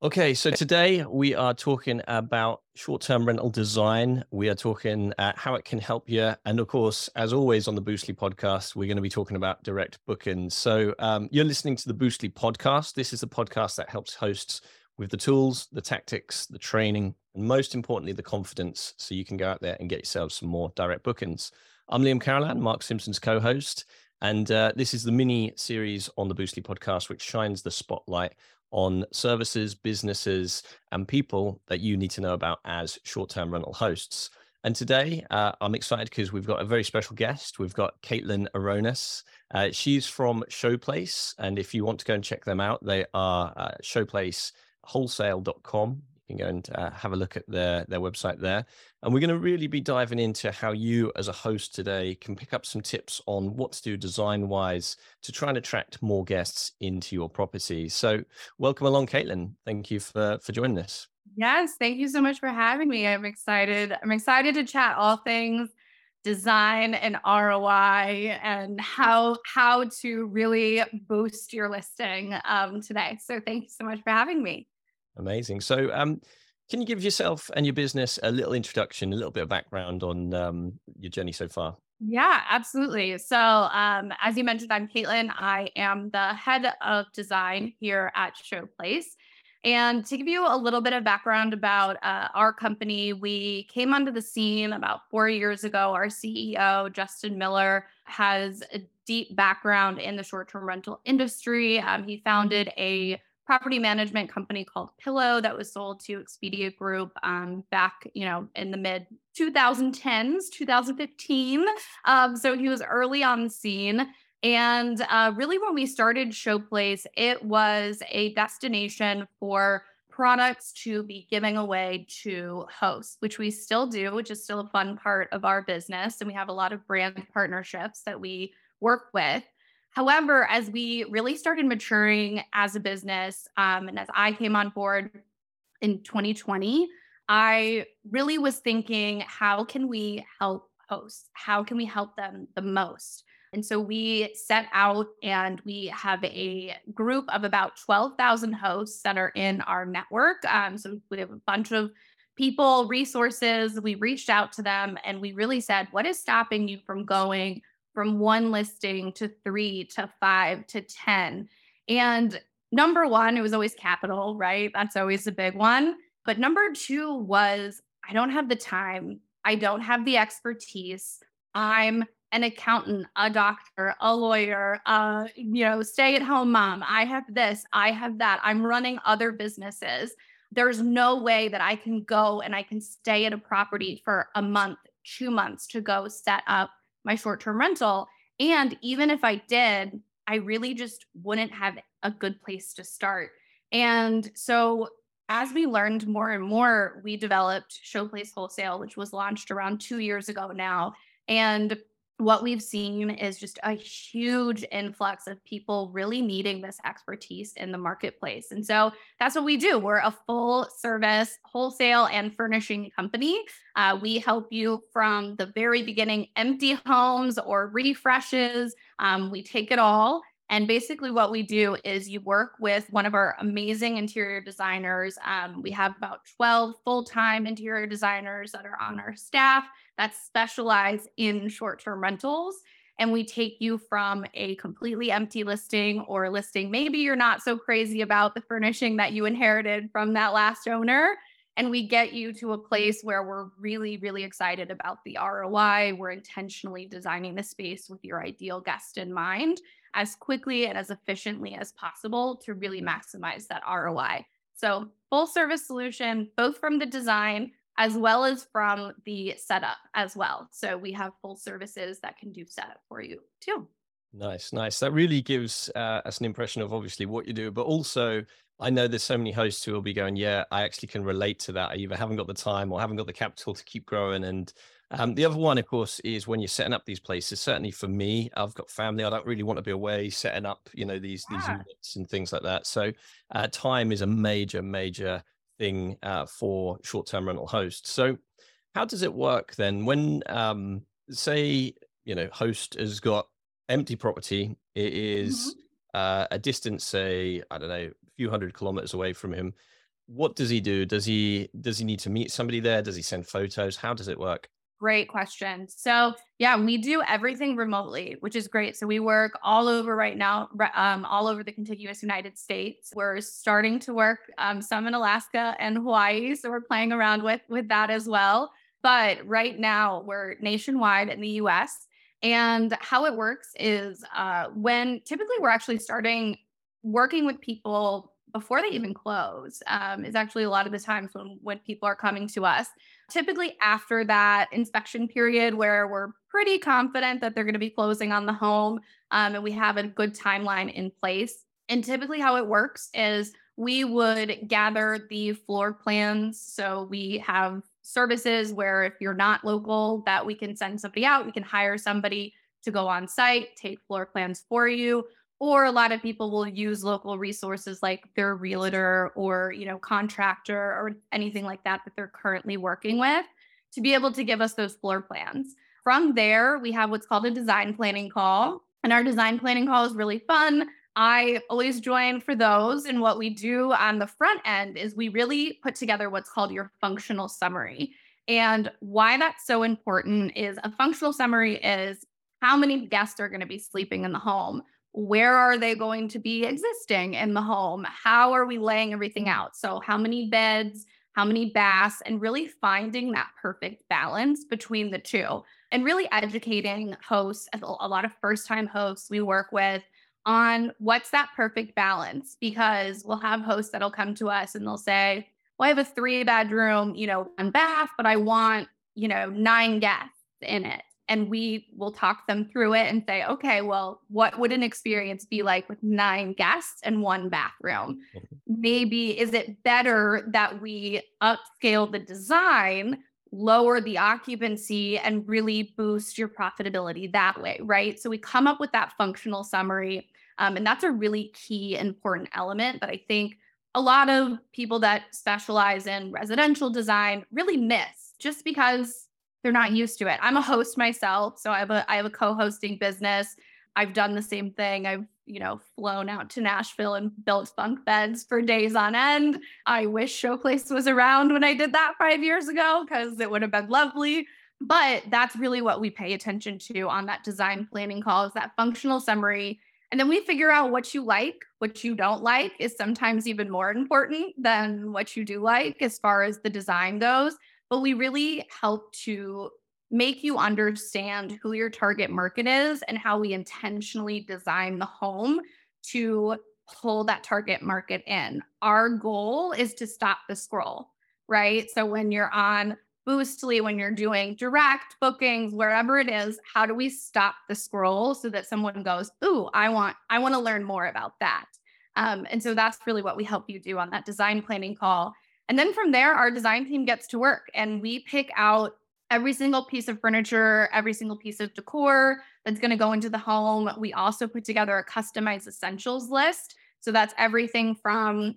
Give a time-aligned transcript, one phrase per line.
[0.00, 4.24] Okay, so today we are talking about short term rental design.
[4.30, 6.34] We are talking uh, how it can help you.
[6.44, 9.64] And of course, as always on the Boostly podcast, we're going to be talking about
[9.64, 10.54] direct bookings.
[10.54, 12.94] So um, you're listening to the Boostly podcast.
[12.94, 14.60] This is the podcast that helps hosts
[14.98, 19.36] with the tools, the tactics, the training, and most importantly, the confidence so you can
[19.36, 21.50] go out there and get yourself some more direct bookings.
[21.88, 23.84] I'm Liam Carolan, Mark Simpson's co host.
[24.20, 28.34] And uh, this is the mini series on the Boostly podcast, which shines the spotlight
[28.70, 30.62] on services, businesses,
[30.92, 34.30] and people that you need to know about as short term rental hosts.
[34.64, 37.58] And today uh, I'm excited because we've got a very special guest.
[37.58, 39.22] We've got Caitlin Aronis.
[39.54, 41.34] Uh, she's from Showplace.
[41.38, 46.36] And if you want to go and check them out, they are uh, showplacewholesale.com can
[46.36, 48.64] go and uh, have a look at their their website there.
[49.02, 52.36] And we're going to really be diving into how you, as a host today, can
[52.36, 56.24] pick up some tips on what to do design wise to try and attract more
[56.24, 57.88] guests into your property.
[57.88, 58.22] So,
[58.58, 59.52] welcome along, Caitlin.
[59.64, 61.08] Thank you for for joining us.
[61.36, 63.06] Yes, thank you so much for having me.
[63.06, 63.96] I'm excited.
[64.02, 65.70] I'm excited to chat all things
[66.24, 73.18] design and ROI and how how to really boost your listing um, today.
[73.24, 74.66] So thank you so much for having me.
[75.18, 75.60] Amazing.
[75.60, 76.20] So, um,
[76.70, 80.02] can you give yourself and your business a little introduction, a little bit of background
[80.02, 81.76] on um, your journey so far?
[82.00, 83.18] Yeah, absolutely.
[83.18, 85.30] So, um, as you mentioned, I'm Caitlin.
[85.30, 89.16] I am the head of design here at Showplace.
[89.64, 93.92] And to give you a little bit of background about uh, our company, we came
[93.92, 95.92] onto the scene about four years ago.
[95.92, 101.80] Our CEO, Justin Miller, has a deep background in the short term rental industry.
[101.80, 107.12] Um, he founded a property management company called Pillow that was sold to Expedia Group
[107.22, 109.06] um, back, you know, in the mid
[109.40, 111.64] 2010s, 2015.
[112.04, 114.06] Um, so he was early on the scene.
[114.42, 121.26] And uh, really, when we started Showplace, it was a destination for products to be
[121.30, 125.46] giving away to hosts, which we still do, which is still a fun part of
[125.46, 126.20] our business.
[126.20, 129.42] And we have a lot of brand partnerships that we work with.
[129.90, 134.70] However, as we really started maturing as a business, um, and as I came on
[134.70, 135.10] board
[135.80, 136.88] in 2020,
[137.28, 141.28] I really was thinking, how can we help hosts?
[141.32, 143.24] How can we help them the most?
[143.52, 149.16] And so we set out and we have a group of about 12,000 hosts that
[149.16, 150.44] are in our network.
[150.44, 151.90] Um, so we have a bunch of
[152.36, 153.80] people, resources.
[153.80, 157.62] We reached out to them and we really said, what is stopping you from going
[157.98, 161.48] from one listing to three to five to 10.
[161.88, 164.70] And number one, it was always capital, right?
[164.72, 165.96] That's always a big one.
[166.24, 171.18] But number two was I don't have the time, I don't have the expertise.
[171.56, 174.80] I'm an accountant, a doctor, a lawyer,
[175.34, 176.84] you know, stay at home mom.
[176.86, 178.38] I have this, I have that.
[178.44, 180.14] I'm running other businesses.
[180.52, 184.28] There's no way that I can go and I can stay at a property for
[184.36, 186.70] a month, two months to go set up
[187.08, 188.06] my short term rental.
[188.38, 193.30] And even if I did, I really just wouldn't have a good place to start.
[193.72, 194.90] And so
[195.30, 199.98] as we learned more and more, we developed Showplace Wholesale, which was launched around two
[199.98, 200.94] years ago now.
[201.26, 201.78] And
[202.18, 207.70] what we've seen is just a huge influx of people really needing this expertise in
[207.70, 208.50] the marketplace.
[208.50, 209.78] And so that's what we do.
[209.78, 213.40] We're a full service wholesale and furnishing company.
[213.76, 218.74] Uh, we help you from the very beginning, empty homes or refreshes.
[218.98, 220.22] Um, we take it all.
[220.50, 225.18] And basically, what we do is you work with one of our amazing interior designers.
[225.24, 229.64] Um, we have about 12 full time interior designers that are on our staff
[229.98, 232.62] that specialize in short term rentals.
[232.98, 237.42] And we take you from a completely empty listing or a listing maybe you're not
[237.42, 241.16] so crazy about the furnishing that you inherited from that last owner.
[241.56, 245.94] And we get you to a place where we're really, really excited about the ROI.
[245.98, 249.60] We're intentionally designing the space with your ideal guest in mind
[249.94, 254.24] as quickly and as efficiently as possible to really maximize that ROI.
[254.54, 260.16] So, full service solution, both from the design as well as from the setup as
[260.16, 260.48] well.
[260.50, 263.68] So, we have full services that can do setup for you too.
[264.12, 264.80] Nice, nice.
[264.80, 268.24] That really gives uh, us an impression of obviously what you do, but also
[268.60, 271.38] I know there's so many hosts who will be going, yeah, I actually can relate
[271.40, 271.70] to that.
[271.70, 274.24] I either haven't got the time or haven't got the capital to keep growing.
[274.24, 274.52] And
[274.90, 277.40] um, the other one, of course, is when you're setting up these places.
[277.40, 279.04] Certainly for me, I've got family.
[279.04, 282.08] I don't really want to be away setting up, you know, these these units and
[282.08, 282.66] things like that.
[282.66, 282.92] So
[283.34, 285.22] uh, time is a major, major
[285.58, 287.90] thing uh, for short-term rental hosts.
[287.90, 288.16] So
[288.74, 289.84] how does it work then?
[289.84, 291.74] When um, say
[292.04, 293.26] you know host has got
[293.68, 295.98] empty property, it is, mm-hmm.
[295.98, 299.52] uh, a distance, say I don't know, a few hundred kilometers away from him
[300.10, 300.86] what does he do?
[300.86, 302.80] Does he does he need to meet somebody there?
[302.80, 303.76] Does he send photos?
[303.76, 304.48] How does it work?
[304.78, 305.66] Great question.
[305.68, 308.76] So, yeah, we do everything remotely, which is great.
[308.76, 312.92] So, we work all over right now, um, all over the contiguous United States.
[312.94, 317.40] We're starting to work um, some in Alaska and Hawaii, so we're playing around with
[317.48, 318.52] with that as well.
[318.82, 321.88] But right now, we're nationwide in the U.S.
[322.22, 326.38] And how it works is uh, when typically we're actually starting
[326.82, 331.10] working with people before they even close um, is actually a lot of the times
[331.12, 332.68] when when people are coming to us.
[333.10, 338.12] Typically after that inspection period where we're pretty confident that they're going to be closing
[338.12, 338.80] on the home
[339.10, 341.44] um, and we have a good timeline in place.
[341.68, 346.40] And typically how it works is we would gather the floor plans.
[346.40, 351.26] So we have services where if you're not local that we can send somebody out.
[351.26, 355.04] We can hire somebody to go on site take floor plans for you
[355.40, 359.78] or a lot of people will use local resources like their realtor or you know
[359.78, 363.24] contractor or anything like that that they're currently working with
[363.72, 365.54] to be able to give us those floor plans.
[365.84, 369.84] From there we have what's called a design planning call and our design planning call
[369.84, 370.68] is really fun.
[370.96, 375.08] I always join for those and what we do on the front end is we
[375.08, 377.92] really put together what's called your functional summary.
[378.26, 382.04] And why that's so important is a functional summary is
[382.42, 384.62] how many guests are going to be sleeping in the home
[384.98, 387.86] where are they going to be existing in the home?
[387.88, 389.40] How are we laying everything mm-hmm.
[389.40, 389.56] out?
[389.56, 394.98] So, how many beds, how many baths, and really finding that perfect balance between the
[394.98, 399.84] two and really educating hosts, a lot of first time hosts we work with
[400.26, 404.76] on what's that perfect balance because we'll have hosts that'll come to us and they'll
[404.76, 405.28] say,
[405.58, 408.66] Well, I have a three bedroom, you know, one bath, but I want,
[408.96, 413.24] you know, nine guests in it and we will talk them through it and say,
[413.24, 418.00] okay, well, what would an experience be like with nine guests and one bathroom?
[418.14, 418.60] Mm-hmm.
[418.60, 422.98] Maybe is it better that we upscale the design,
[423.32, 427.98] lower the occupancy, and really boost your profitability that way, right?
[427.98, 430.08] So we come up with that functional summary.
[430.38, 433.38] Um, and that's a really key, important element that I think
[433.74, 439.07] a lot of people that specialize in residential design really miss just because
[439.42, 440.18] they're not used to it.
[440.22, 443.36] I'm a host myself, so I have a I have a co-hosting business.
[443.76, 444.86] I've done the same thing.
[444.86, 449.38] I've, you know, flown out to Nashville and built bunk beds for days on end.
[449.66, 453.42] I wish Showplace was around when I did that 5 years ago cuz it would
[453.42, 454.26] have been lovely.
[454.60, 458.56] But that's really what we pay attention to on that design planning call is that
[458.56, 459.60] functional summary.
[459.92, 463.48] And then we figure out what you like, what you don't like is sometimes even
[463.48, 467.36] more important than what you do like as far as the design goes
[467.70, 469.50] but we really help to
[469.90, 475.40] make you understand who your target market is and how we intentionally design the home
[475.82, 476.36] to
[476.80, 478.42] pull that target market in.
[478.60, 480.90] Our goal is to stop the scroll,
[481.26, 481.68] right?
[481.70, 482.76] So when you're on
[483.06, 488.14] Boostly, when you're doing direct bookings, wherever it is, how do we stop the scroll
[488.14, 491.46] so that someone goes, "Ooh, I want I want to learn more about that."
[491.96, 495.14] Um, and so that's really what we help you do on that design planning call.
[495.48, 498.76] And then from there, our design team gets to work and we pick out
[499.10, 503.08] every single piece of furniture, every single piece of decor that's going to go into
[503.08, 503.70] the home.
[503.78, 506.56] We also put together a customized essentials list.
[506.80, 508.36] So that's everything from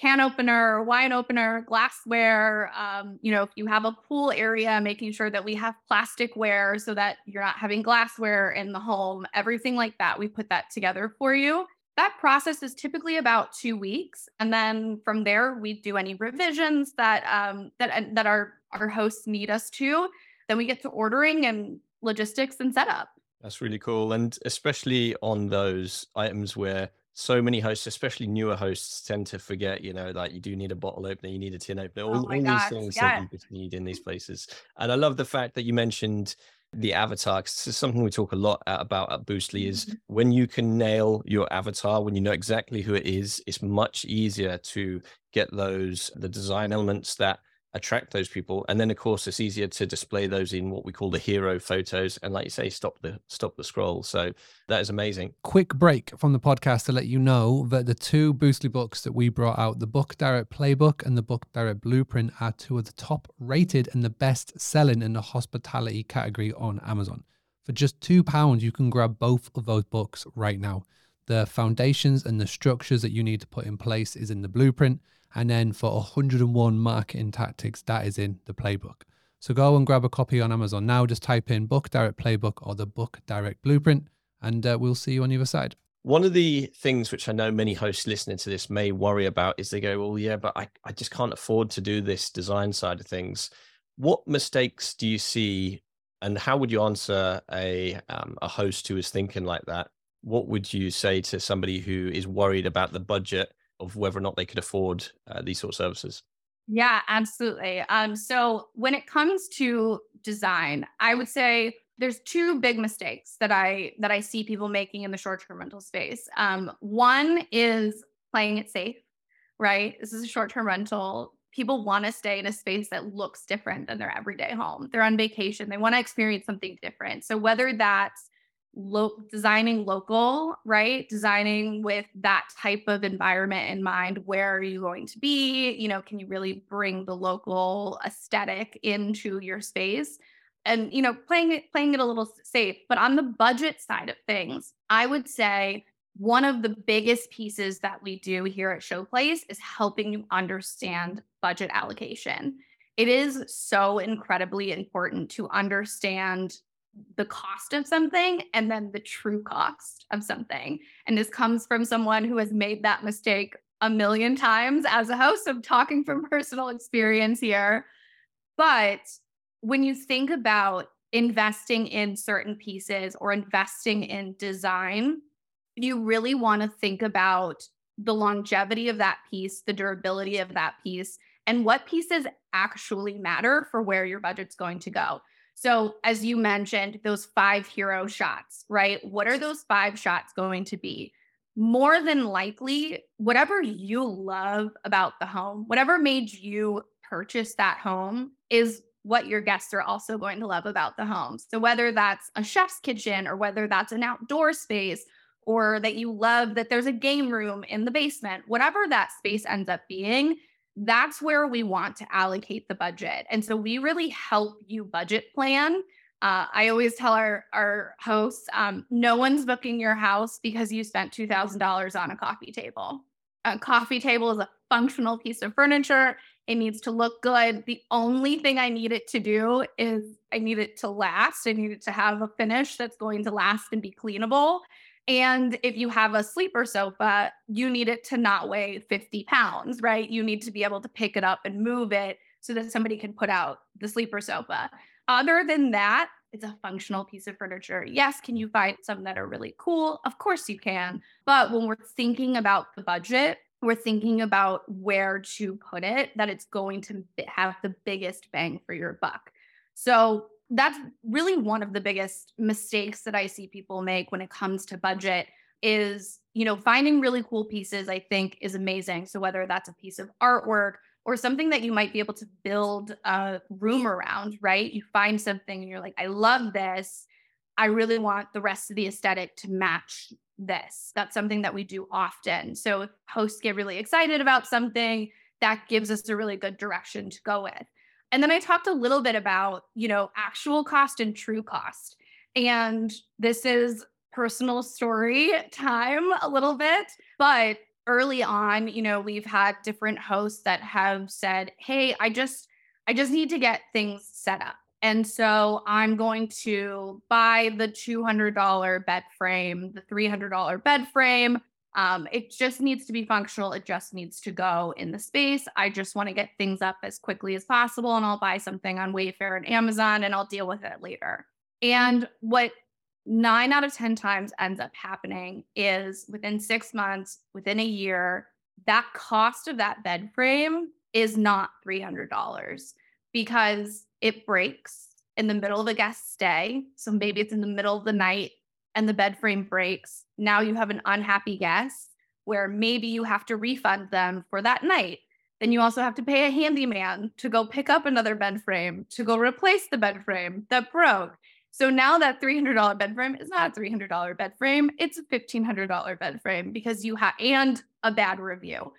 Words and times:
can 0.00 0.20
opener, 0.20 0.82
wine 0.84 1.12
opener, 1.12 1.64
glassware. 1.66 2.70
Um, 2.76 3.18
you 3.20 3.32
know, 3.32 3.42
if 3.42 3.50
you 3.56 3.66
have 3.66 3.84
a 3.84 3.92
pool 3.92 4.32
area, 4.32 4.80
making 4.80 5.12
sure 5.12 5.30
that 5.30 5.44
we 5.44 5.54
have 5.56 5.74
plasticware 5.90 6.80
so 6.80 6.94
that 6.94 7.16
you're 7.26 7.42
not 7.42 7.56
having 7.56 7.82
glassware 7.82 8.52
in 8.52 8.72
the 8.72 8.78
home, 8.78 9.26
everything 9.34 9.74
like 9.74 9.98
that. 9.98 10.18
We 10.18 10.28
put 10.28 10.48
that 10.50 10.70
together 10.70 11.14
for 11.18 11.34
you 11.34 11.66
that 11.98 12.14
process 12.20 12.62
is 12.62 12.74
typically 12.74 13.16
about 13.16 13.52
two 13.52 13.76
weeks 13.76 14.28
and 14.38 14.52
then 14.52 15.00
from 15.04 15.24
there 15.24 15.58
we 15.60 15.74
do 15.74 15.96
any 15.96 16.14
revisions 16.14 16.92
that 16.92 17.24
um, 17.26 17.72
that 17.78 18.14
that 18.14 18.26
our 18.26 18.54
our 18.72 18.88
hosts 18.88 19.26
need 19.26 19.50
us 19.50 19.70
to. 19.70 20.08
Then 20.46 20.56
we 20.56 20.66
get 20.66 20.80
to 20.82 20.88
ordering 20.88 21.46
and 21.46 21.80
logistics 22.00 22.56
and 22.60 22.72
setup. 22.72 23.08
That's 23.42 23.60
really 23.60 23.78
cool 23.78 24.12
and 24.12 24.36
especially 24.44 25.14
on 25.22 25.48
those 25.48 26.06
items 26.14 26.56
where 26.56 26.90
so 27.14 27.42
many 27.42 27.58
hosts 27.58 27.88
especially 27.88 28.28
newer 28.28 28.54
hosts 28.54 29.04
tend 29.04 29.26
to 29.26 29.40
forget 29.40 29.82
you 29.82 29.92
know 29.92 30.12
like 30.12 30.32
you 30.32 30.40
do 30.40 30.54
need 30.54 30.70
a 30.70 30.76
bottle 30.76 31.04
opener 31.04 31.28
you 31.28 31.38
need 31.38 31.52
a 31.52 31.58
tin 31.58 31.80
opener 31.80 32.04
all, 32.04 32.14
oh 32.14 32.32
all 32.32 32.42
these 32.42 32.68
things 32.68 32.94
yeah. 32.94 33.16
that 33.16 33.22
you 33.22 33.28
just 33.38 33.50
need 33.50 33.74
in 33.74 33.84
these 33.84 34.00
places. 34.00 34.48
And 34.76 34.92
i 34.92 34.94
love 34.94 35.16
the 35.16 35.24
fact 35.24 35.54
that 35.54 35.64
you 35.64 35.72
mentioned 35.72 36.36
the 36.74 36.92
avatar 36.92 37.40
this 37.42 37.66
is 37.66 37.76
something 37.76 38.02
we 38.02 38.10
talk 38.10 38.32
a 38.32 38.36
lot 38.36 38.62
about 38.66 39.10
at 39.10 39.24
boostly 39.24 39.66
is 39.66 39.86
mm-hmm. 39.86 39.94
when 40.08 40.30
you 40.30 40.46
can 40.46 40.76
nail 40.76 41.22
your 41.24 41.50
avatar 41.52 42.02
when 42.02 42.14
you 42.14 42.20
know 42.20 42.32
exactly 42.32 42.82
who 42.82 42.94
it 42.94 43.06
is 43.06 43.42
it's 43.46 43.62
much 43.62 44.04
easier 44.04 44.58
to 44.58 45.00
get 45.32 45.50
those 45.54 46.10
the 46.16 46.28
design 46.28 46.72
elements 46.72 47.14
that 47.14 47.40
attract 47.74 48.12
those 48.12 48.28
people 48.28 48.64
and 48.68 48.80
then 48.80 48.90
of 48.90 48.96
course 48.96 49.26
it's 49.26 49.40
easier 49.40 49.66
to 49.66 49.86
display 49.86 50.26
those 50.26 50.54
in 50.54 50.70
what 50.70 50.84
we 50.84 50.92
call 50.92 51.10
the 51.10 51.18
hero 51.18 51.58
photos 51.58 52.16
and 52.18 52.32
like 52.32 52.44
you 52.44 52.50
say 52.50 52.70
stop 52.70 52.98
the 53.02 53.20
stop 53.26 53.56
the 53.56 53.64
scroll. 53.64 54.02
So 54.02 54.32
that 54.68 54.80
is 54.80 54.88
amazing. 54.88 55.34
Quick 55.42 55.74
break 55.74 56.18
from 56.18 56.32
the 56.32 56.40
podcast 56.40 56.86
to 56.86 56.92
let 56.92 57.06
you 57.06 57.18
know 57.18 57.66
that 57.68 57.86
the 57.86 57.94
two 57.94 58.32
boostly 58.32 58.70
books 58.70 59.02
that 59.02 59.12
we 59.12 59.28
brought 59.28 59.58
out 59.58 59.80
the 59.80 59.86
book 59.86 60.16
direct 60.16 60.50
playbook 60.50 61.04
and 61.04 61.16
the 61.16 61.22
book 61.22 61.46
direct 61.52 61.82
blueprint 61.82 62.32
are 62.40 62.52
two 62.52 62.78
of 62.78 62.86
the 62.86 62.92
top 62.92 63.28
rated 63.38 63.88
and 63.92 64.02
the 64.02 64.10
best 64.10 64.58
selling 64.58 65.02
in 65.02 65.12
the 65.12 65.20
hospitality 65.20 66.02
category 66.02 66.52
on 66.54 66.80
amazon. 66.86 67.24
For 67.64 67.72
just 67.72 68.00
two 68.00 68.24
pounds 68.24 68.64
you 68.64 68.72
can 68.72 68.88
grab 68.88 69.18
both 69.18 69.50
of 69.54 69.66
those 69.66 69.84
books 69.84 70.26
right 70.34 70.58
now. 70.58 70.84
The 71.26 71.44
foundations 71.44 72.24
and 72.24 72.40
the 72.40 72.46
structures 72.46 73.02
that 73.02 73.12
you 73.12 73.22
need 73.22 73.42
to 73.42 73.46
put 73.46 73.66
in 73.66 73.76
place 73.76 74.16
is 74.16 74.30
in 74.30 74.40
the 74.40 74.48
blueprint 74.48 75.02
and 75.38 75.48
then 75.48 75.72
for 75.72 75.92
101 75.94 76.78
marketing 76.80 77.30
tactics, 77.30 77.82
that 77.82 78.04
is 78.04 78.18
in 78.18 78.40
the 78.46 78.52
playbook. 78.52 79.02
So 79.38 79.54
go 79.54 79.76
and 79.76 79.86
grab 79.86 80.04
a 80.04 80.08
copy 80.08 80.40
on 80.40 80.50
Amazon 80.50 80.84
now. 80.84 81.06
Just 81.06 81.22
type 81.22 81.48
in 81.48 81.66
Book 81.66 81.90
Direct 81.90 82.18
Playbook 82.18 82.54
or 82.62 82.74
the 82.74 82.86
Book 82.86 83.20
Direct 83.24 83.62
Blueprint, 83.62 84.08
and 84.42 84.66
uh, 84.66 84.76
we'll 84.80 84.96
see 84.96 85.12
you 85.12 85.22
on 85.22 85.28
the 85.28 85.36
other 85.36 85.46
side. 85.46 85.76
One 86.02 86.24
of 86.24 86.32
the 86.32 86.72
things 86.74 87.12
which 87.12 87.28
I 87.28 87.32
know 87.32 87.52
many 87.52 87.74
hosts 87.74 88.08
listening 88.08 88.38
to 88.38 88.50
this 88.50 88.68
may 88.68 88.90
worry 88.90 89.26
about 89.26 89.54
is 89.58 89.70
they 89.70 89.80
go, 89.80 90.00
well, 90.00 90.18
yeah, 90.18 90.34
but 90.34 90.54
I, 90.56 90.66
I 90.84 90.90
just 90.90 91.12
can't 91.12 91.32
afford 91.32 91.70
to 91.70 91.80
do 91.80 92.00
this 92.00 92.30
design 92.30 92.72
side 92.72 92.98
of 92.98 93.06
things. 93.06 93.48
What 93.96 94.26
mistakes 94.26 94.92
do 94.92 95.06
you 95.06 95.18
see 95.18 95.82
and 96.20 96.36
how 96.36 96.56
would 96.56 96.72
you 96.72 96.82
answer 96.82 97.40
a 97.52 98.00
um, 98.08 98.36
a 98.42 98.48
host 98.48 98.88
who 98.88 98.96
is 98.96 99.08
thinking 99.08 99.44
like 99.44 99.62
that? 99.66 99.86
What 100.22 100.48
would 100.48 100.72
you 100.74 100.90
say 100.90 101.20
to 101.20 101.38
somebody 101.38 101.78
who 101.78 102.10
is 102.12 102.26
worried 102.26 102.66
about 102.66 102.92
the 102.92 102.98
budget 102.98 103.52
of 103.80 103.96
whether 103.96 104.18
or 104.18 104.20
not 104.20 104.36
they 104.36 104.46
could 104.46 104.58
afford 104.58 105.06
uh, 105.26 105.42
these 105.42 105.58
sort 105.58 105.72
of 105.72 105.76
services? 105.76 106.22
Yeah, 106.66 107.00
absolutely. 107.08 107.80
Um, 107.80 108.14
so 108.14 108.68
when 108.74 108.94
it 108.94 109.06
comes 109.06 109.48
to 109.54 110.00
design, 110.22 110.86
I 111.00 111.14
would 111.14 111.28
say 111.28 111.76
there's 111.96 112.20
two 112.20 112.60
big 112.60 112.78
mistakes 112.78 113.36
that 113.40 113.50
I 113.50 113.92
that 113.98 114.10
I 114.10 114.20
see 114.20 114.44
people 114.44 114.68
making 114.68 115.02
in 115.02 115.10
the 115.10 115.16
short-term 115.16 115.58
rental 115.58 115.80
space. 115.80 116.28
Um, 116.36 116.70
one 116.80 117.46
is 117.50 118.04
playing 118.32 118.58
it 118.58 118.70
safe, 118.70 118.96
right? 119.58 119.96
This 119.98 120.12
is 120.12 120.22
a 120.22 120.28
short-term 120.28 120.66
rental. 120.66 121.32
People 121.52 121.84
want 121.84 122.04
to 122.04 122.12
stay 122.12 122.38
in 122.38 122.46
a 122.46 122.52
space 122.52 122.90
that 122.90 123.14
looks 123.14 123.46
different 123.46 123.88
than 123.88 123.98
their 123.98 124.14
everyday 124.14 124.52
home. 124.52 124.90
They're 124.92 125.02
on 125.02 125.16
vacation. 125.16 125.70
They 125.70 125.78
want 125.78 125.94
to 125.94 125.98
experience 125.98 126.44
something 126.44 126.78
different. 126.82 127.24
So 127.24 127.36
whether 127.36 127.72
that's 127.72 128.27
lo- 128.78 129.16
designing 129.30 129.84
local, 129.84 130.56
right? 130.64 131.08
Designing 131.08 131.82
with 131.82 132.06
that 132.14 132.46
type 132.56 132.84
of 132.86 133.04
environment 133.04 133.70
in 133.70 133.82
mind. 133.82 134.22
Where 134.24 134.56
are 134.56 134.62
you 134.62 134.80
going 134.80 135.06
to 135.08 135.18
be? 135.18 135.72
You 135.72 135.88
know, 135.88 136.00
can 136.00 136.18
you 136.18 136.26
really 136.26 136.64
bring 136.70 137.04
the 137.04 137.16
local 137.16 137.98
aesthetic 138.06 138.78
into 138.82 139.40
your 139.40 139.60
space? 139.60 140.18
And 140.64 140.92
you 140.92 141.02
know, 141.02 141.14
playing 141.14 141.52
it 141.52 141.72
playing 141.72 141.94
it 141.94 142.00
a 142.00 142.04
little 142.04 142.32
safe. 142.44 142.76
But 142.88 142.98
on 142.98 143.16
the 143.16 143.22
budget 143.22 143.80
side 143.80 144.08
of 144.08 144.16
things, 144.26 144.72
I 144.88 145.06
would 145.06 145.28
say 145.28 145.84
one 146.16 146.44
of 146.44 146.62
the 146.62 146.70
biggest 146.70 147.30
pieces 147.30 147.80
that 147.80 148.02
we 148.02 148.18
do 148.20 148.44
here 148.44 148.70
at 148.70 148.80
Showplace 148.80 149.40
is 149.48 149.58
helping 149.58 150.12
you 150.12 150.24
understand 150.30 151.22
budget 151.42 151.70
allocation. 151.72 152.58
It 152.96 153.06
is 153.06 153.44
so 153.46 153.98
incredibly 153.98 154.72
important 154.72 155.30
to 155.32 155.48
understand 155.50 156.58
the 157.16 157.24
cost 157.24 157.72
of 157.72 157.86
something 157.86 158.42
and 158.54 158.70
then 158.70 158.90
the 158.92 159.00
true 159.00 159.42
cost 159.42 160.06
of 160.10 160.24
something. 160.24 160.78
And 161.06 161.16
this 161.16 161.28
comes 161.28 161.66
from 161.66 161.84
someone 161.84 162.24
who 162.24 162.38
has 162.38 162.52
made 162.52 162.82
that 162.82 163.04
mistake 163.04 163.56
a 163.80 163.90
million 163.90 164.34
times 164.36 164.84
as 164.88 165.08
a 165.08 165.16
host. 165.16 165.46
I'm 165.46 165.62
talking 165.62 166.04
from 166.04 166.28
personal 166.28 166.68
experience 166.68 167.40
here. 167.40 167.86
But 168.56 169.00
when 169.60 169.82
you 169.82 169.94
think 169.94 170.30
about 170.30 170.88
investing 171.12 171.86
in 171.86 172.16
certain 172.16 172.56
pieces 172.56 173.16
or 173.20 173.32
investing 173.32 174.04
in 174.04 174.34
design, 174.38 175.18
you 175.76 176.02
really 176.02 176.34
want 176.34 176.62
to 176.62 176.68
think 176.68 177.02
about 177.02 177.62
the 177.96 178.14
longevity 178.14 178.88
of 178.88 178.98
that 178.98 179.18
piece, 179.30 179.62
the 179.62 179.72
durability 179.72 180.38
of 180.38 180.54
that 180.54 180.74
piece, 180.82 181.18
and 181.46 181.64
what 181.64 181.86
pieces 181.86 182.26
actually 182.52 183.14
matter 183.14 183.66
for 183.70 183.82
where 183.82 184.04
your 184.04 184.20
budget's 184.20 184.54
going 184.54 184.78
to 184.80 184.90
go. 184.90 185.20
So, 185.60 185.96
as 186.04 186.24
you 186.24 186.36
mentioned, 186.36 187.00
those 187.02 187.26
five 187.34 187.66
hero 187.66 188.06
shots, 188.06 188.64
right? 188.68 189.04
What 189.04 189.26
are 189.26 189.38
those 189.38 189.64
five 189.64 189.98
shots 189.98 190.32
going 190.32 190.64
to 190.66 190.76
be? 190.76 191.12
More 191.56 192.00
than 192.00 192.26
likely, 192.26 193.02
whatever 193.16 193.60
you 193.60 194.04
love 194.04 194.70
about 194.84 195.14
the 195.18 195.26
home, 195.26 195.64
whatever 195.66 195.98
made 195.98 196.32
you 196.32 196.82
purchase 197.02 197.56
that 197.56 197.78
home 197.78 198.34
is 198.50 198.82
what 199.02 199.26
your 199.26 199.40
guests 199.40 199.74
are 199.74 199.82
also 199.82 200.16
going 200.16 200.38
to 200.38 200.46
love 200.46 200.64
about 200.64 200.96
the 200.96 201.04
home. 201.04 201.38
So, 201.40 201.58
whether 201.58 201.90
that's 201.90 202.30
a 202.36 202.44
chef's 202.44 202.78
kitchen 202.78 203.26
or 203.26 203.34
whether 203.34 203.66
that's 203.66 203.90
an 203.90 204.04
outdoor 204.04 204.52
space 204.52 205.04
or 205.42 205.80
that 205.80 205.96
you 205.96 206.12
love 206.12 206.54
that 206.54 206.70
there's 206.70 206.86
a 206.86 206.92
game 206.92 207.32
room 207.32 207.64
in 207.64 207.84
the 207.84 207.90
basement, 207.90 208.44
whatever 208.46 208.86
that 208.90 209.10
space 209.10 209.44
ends 209.44 209.68
up 209.68 209.80
being, 209.88 210.36
that's 210.84 211.20
where 211.20 211.46
we 211.46 211.62
want 211.62 211.96
to 211.96 212.06
allocate 212.10 212.68
the 212.68 212.74
budget. 212.74 213.26
And 213.30 213.44
so 213.44 213.56
we 213.56 213.78
really 213.78 214.08
help 214.10 214.58
you 214.66 214.84
budget 214.84 215.32
plan. 215.34 215.82
Uh, 216.20 216.46
I 216.52 216.68
always 216.68 216.94
tell 216.94 217.12
our, 217.12 217.44
our 217.52 217.94
hosts 218.00 218.48
um, 218.52 218.86
no 218.90 219.16
one's 219.16 219.44
booking 219.44 219.78
your 219.78 219.94
house 219.94 220.40
because 220.42 220.72
you 220.72 220.82
spent 220.82 221.12
$2,000 221.12 222.00
on 222.00 222.10
a 222.10 222.16
coffee 222.16 222.52
table. 222.52 223.00
A 223.44 223.58
coffee 223.58 224.00
table 224.00 224.30
is 224.32 224.38
a 224.38 224.48
functional 224.68 225.16
piece 225.16 225.42
of 225.42 225.54
furniture. 225.54 226.16
It 226.48 226.56
needs 226.56 226.80
to 226.82 226.90
look 226.90 227.22
good. 227.22 227.64
The 227.66 227.80
only 227.90 228.38
thing 228.38 228.58
I 228.58 228.68
need 228.68 228.90
it 228.90 229.06
to 229.08 229.20
do 229.20 229.64
is 229.76 230.18
I 230.32 230.38
need 230.38 230.58
it 230.58 230.78
to 230.78 230.88
last. 230.88 231.46
I 231.46 231.52
need 231.52 231.70
it 231.70 231.82
to 231.82 231.92
have 231.92 232.20
a 232.20 232.28
finish 232.36 232.76
that's 232.76 232.96
going 232.96 233.24
to 233.24 233.30
last 233.30 233.66
and 233.72 233.80
be 233.80 233.92
cleanable. 233.92 234.60
And 235.08 235.58
if 235.62 235.74
you 235.74 235.88
have 235.88 236.14
a 236.14 236.22
sleeper 236.22 236.66
sofa, 236.66 237.32
you 237.46 237.70
need 237.70 237.88
it 237.88 238.04
to 238.04 238.18
not 238.18 238.50
weigh 238.50 238.80
50 238.90 239.24
pounds, 239.24 239.80
right? 239.80 240.08
You 240.08 240.22
need 240.22 240.42
to 240.42 240.50
be 240.50 240.62
able 240.62 240.82
to 240.82 240.88
pick 240.88 241.16
it 241.16 241.24
up 241.24 241.40
and 241.46 241.62
move 241.62 241.92
it 241.92 242.18
so 242.40 242.52
that 242.54 242.70
somebody 242.70 242.98
can 242.98 243.14
put 243.14 243.30
out 243.30 243.60
the 243.80 243.88
sleeper 243.88 244.20
sofa. 244.20 244.70
Other 245.08 245.44
than 245.48 245.70
that, 245.70 246.10
it's 246.32 246.44
a 246.44 246.56
functional 246.60 247.06
piece 247.06 247.26
of 247.26 247.38
furniture. 247.38 247.86
Yes, 247.86 248.20
can 248.20 248.36
you 248.36 248.48
find 248.48 248.76
some 248.82 249.02
that 249.04 249.16
are 249.16 249.26
really 249.26 249.54
cool? 249.56 249.98
Of 250.04 250.18
course 250.18 250.46
you 250.46 250.58
can. 250.58 251.00
But 251.24 251.52
when 251.52 251.66
we're 251.66 251.76
thinking 251.96 252.36
about 252.36 252.66
the 252.76 252.82
budget, 252.82 253.38
we're 253.62 253.74
thinking 253.74 254.20
about 254.20 254.62
where 254.70 255.20
to 255.20 255.56
put 255.56 255.84
it, 255.84 256.10
that 256.16 256.28
it's 256.28 256.44
going 256.44 256.82
to 256.82 257.02
have 257.26 257.56
the 257.62 257.74
biggest 257.84 258.30
bang 258.30 258.60
for 258.66 258.74
your 258.74 258.98
buck. 259.00 259.32
So 259.72 260.26
that's 260.50 260.78
really 261.02 261.36
one 261.36 261.62
of 261.62 261.72
the 261.72 261.80
biggest 261.80 262.32
mistakes 262.38 263.02
that 263.02 263.14
I 263.14 263.26
see 263.26 263.46
people 263.46 263.82
make 263.82 264.10
when 264.10 264.20
it 264.20 264.30
comes 264.30 264.64
to 264.66 264.78
budget 264.78 265.26
is, 265.62 266.20
you 266.34 266.44
know, 266.44 266.56
finding 266.56 267.00
really 267.00 267.22
cool 267.22 267.44
pieces, 267.44 267.88
I 267.88 267.98
think 267.98 268.38
is 268.40 268.54
amazing. 268.54 269.06
So 269.06 269.20
whether 269.20 269.46
that's 269.46 269.68
a 269.68 269.74
piece 269.74 269.98
of 269.98 270.10
artwork 270.22 270.74
or 271.04 271.16
something 271.16 271.50
that 271.50 271.62
you 271.62 271.72
might 271.72 271.92
be 271.92 271.98
able 271.98 272.14
to 272.14 272.26
build 272.44 272.96
a 273.04 273.40
room 273.50 273.86
around, 273.86 274.38
right? 274.40 274.72
You 274.72 274.82
find 274.92 275.20
something 275.20 275.60
and 275.60 275.68
you're 275.68 275.80
like, 275.80 275.94
I 275.98 276.06
love 276.06 276.52
this. 276.52 277.06
I 277.56 277.66
really 277.66 277.98
want 277.98 278.32
the 278.32 278.40
rest 278.40 278.70
of 278.70 278.76
the 278.76 278.86
aesthetic 278.86 279.36
to 279.36 279.50
match 279.50 280.12
this. 280.38 280.92
That's 280.94 281.14
something 281.14 281.42
that 281.42 281.54
we 281.54 281.64
do 281.64 281.88
often. 281.90 282.54
So 282.54 282.82
if 282.82 282.90
hosts 283.08 283.40
get 283.40 283.56
really 283.56 283.78
excited 283.78 284.20
about 284.20 284.46
something, 284.46 285.10
that 285.40 285.64
gives 285.68 285.90
us 285.90 286.08
a 286.08 286.16
really 286.16 286.36
good 286.36 286.56
direction 286.56 287.10
to 287.10 287.22
go 287.22 287.42
with. 287.42 287.66
And 288.12 288.22
then 288.22 288.30
I 288.30 288.38
talked 288.40 288.66
a 288.66 288.72
little 288.72 289.02
bit 289.02 289.14
about, 289.14 289.64
you 289.74 289.88
know, 289.88 290.10
actual 290.16 290.64
cost 290.64 291.00
and 291.00 291.14
true 291.14 291.42
cost. 291.42 291.96
And 292.34 292.92
this 293.18 293.44
is 293.44 293.84
personal 294.12 294.62
story 294.62 295.32
time 295.50 296.10
a 296.22 296.28
little 296.28 296.54
bit, 296.54 296.86
but 297.18 297.58
early 297.86 298.22
on, 298.22 298.68
you 298.68 298.82
know, 298.82 299.00
we've 299.00 299.24
had 299.24 299.56
different 299.64 299.98
hosts 299.98 300.42
that 300.42 300.60
have 300.60 301.10
said, 301.10 301.52
"Hey, 301.58 301.94
I 302.00 302.10
just 302.10 302.48
I 302.86 302.92
just 302.92 303.12
need 303.12 303.30
to 303.30 303.38
get 303.38 303.62
things 303.72 304.08
set 304.12 304.42
up." 304.42 304.56
And 304.82 305.06
so 305.06 305.62
I'm 305.66 305.96
going 305.96 306.28
to 306.44 307.02
buy 307.08 307.50
the 307.56 307.68
$200 307.68 308.78
bed 308.86 309.02
frame, 309.16 309.72
the 309.72 309.82
$300 309.82 310.62
bed 310.62 310.86
frame. 310.92 311.40
Um, 311.76 312.08
it 312.12 312.30
just 312.30 312.60
needs 312.60 312.86
to 312.86 312.92
be 312.92 313.04
functional. 313.04 313.52
It 313.52 313.64
just 313.64 313.94
needs 313.94 314.20
to 314.22 314.32
go 314.32 314.74
in 314.76 314.90
the 314.90 314.98
space. 314.98 315.46
I 315.56 315.70
just 315.70 315.94
want 315.94 316.08
to 316.08 316.14
get 316.14 316.30
things 316.38 316.62
up 316.62 316.76
as 316.82 316.98
quickly 316.98 317.34
as 317.34 317.44
possible, 317.44 317.96
and 317.96 318.04
I'll 318.04 318.18
buy 318.18 318.38
something 318.38 318.78
on 318.78 318.92
Wayfair 318.92 319.36
and 319.36 319.48
Amazon, 319.48 320.04
and 320.04 320.14
I'll 320.14 320.26
deal 320.26 320.46
with 320.46 320.64
it 320.64 320.82
later. 320.82 321.26
And 321.62 322.08
what 322.20 322.52
nine 323.06 323.52
out 323.52 323.64
of 323.64 323.74
10 323.74 323.96
times 323.96 324.32
ends 324.38 324.60
up 324.60 324.70
happening 324.74 325.44
is 325.56 326.06
within 326.08 326.38
six 326.38 326.74
months, 326.74 327.18
within 327.34 327.60
a 327.60 327.64
year, 327.64 328.28
that 328.66 328.86
cost 328.94 329.48
of 329.48 329.56
that 329.58 329.82
bed 329.82 330.10
frame 330.14 330.68
is 330.92 331.16
not 331.16 331.50
$300 331.66 332.72
because 333.12 333.84
it 334.00 334.26
breaks 334.26 334.88
in 335.16 335.26
the 335.26 335.34
middle 335.34 335.60
of 335.60 335.66
a 335.66 335.74
guest 335.74 336.12
stay. 336.12 336.64
So 336.76 336.90
maybe 336.90 337.20
it's 337.20 337.32
in 337.32 337.40
the 337.40 337.46
middle 337.46 337.76
of 337.76 337.84
the 337.84 337.92
night 337.92 338.32
and 338.74 338.88
the 338.88 338.94
bed 338.94 339.18
frame 339.18 339.44
breaks, 339.44 340.04
now 340.16 340.40
you 340.40 340.54
have 340.54 340.70
an 340.70 340.82
unhappy 340.84 341.36
guest 341.36 341.90
where 342.24 342.48
maybe 342.48 342.88
you 342.88 343.04
have 343.04 343.24
to 343.26 343.36
refund 343.36 343.90
them 343.90 344.24
for 344.28 344.42
that 344.42 344.62
night. 344.62 344.98
Then 345.40 345.52
you 345.52 345.60
also 345.60 345.80
have 345.80 345.94
to 345.94 346.02
pay 346.02 346.26
a 346.26 346.30
handyman 346.30 347.12
to 347.18 347.28
go 347.28 347.46
pick 347.46 347.70
up 347.70 347.86
another 347.86 348.14
bed 348.14 348.42
frame 348.42 348.86
to 348.90 349.04
go 349.04 349.16
replace 349.16 349.68
the 349.68 349.78
bed 349.78 350.04
frame 350.04 350.46
that 350.50 350.72
broke. 350.72 351.16
So 351.50 351.70
now 351.70 351.98
that 351.98 352.20
$300 352.20 352.78
bed 352.78 352.94
frame 352.94 353.16
is 353.16 353.28
not 353.28 353.56
a 353.56 353.60
$300 353.60 354.16
bed 354.16 354.32
frame, 354.38 354.70
it's 354.78 354.98
a 354.98 355.02
$1500 355.02 355.98
bed 355.98 356.20
frame 356.20 356.52
because 356.52 356.84
you 356.84 356.96
have 356.96 357.14
and 357.18 357.62
a 357.82 357.90
bad 357.90 358.20
review. 358.20 358.72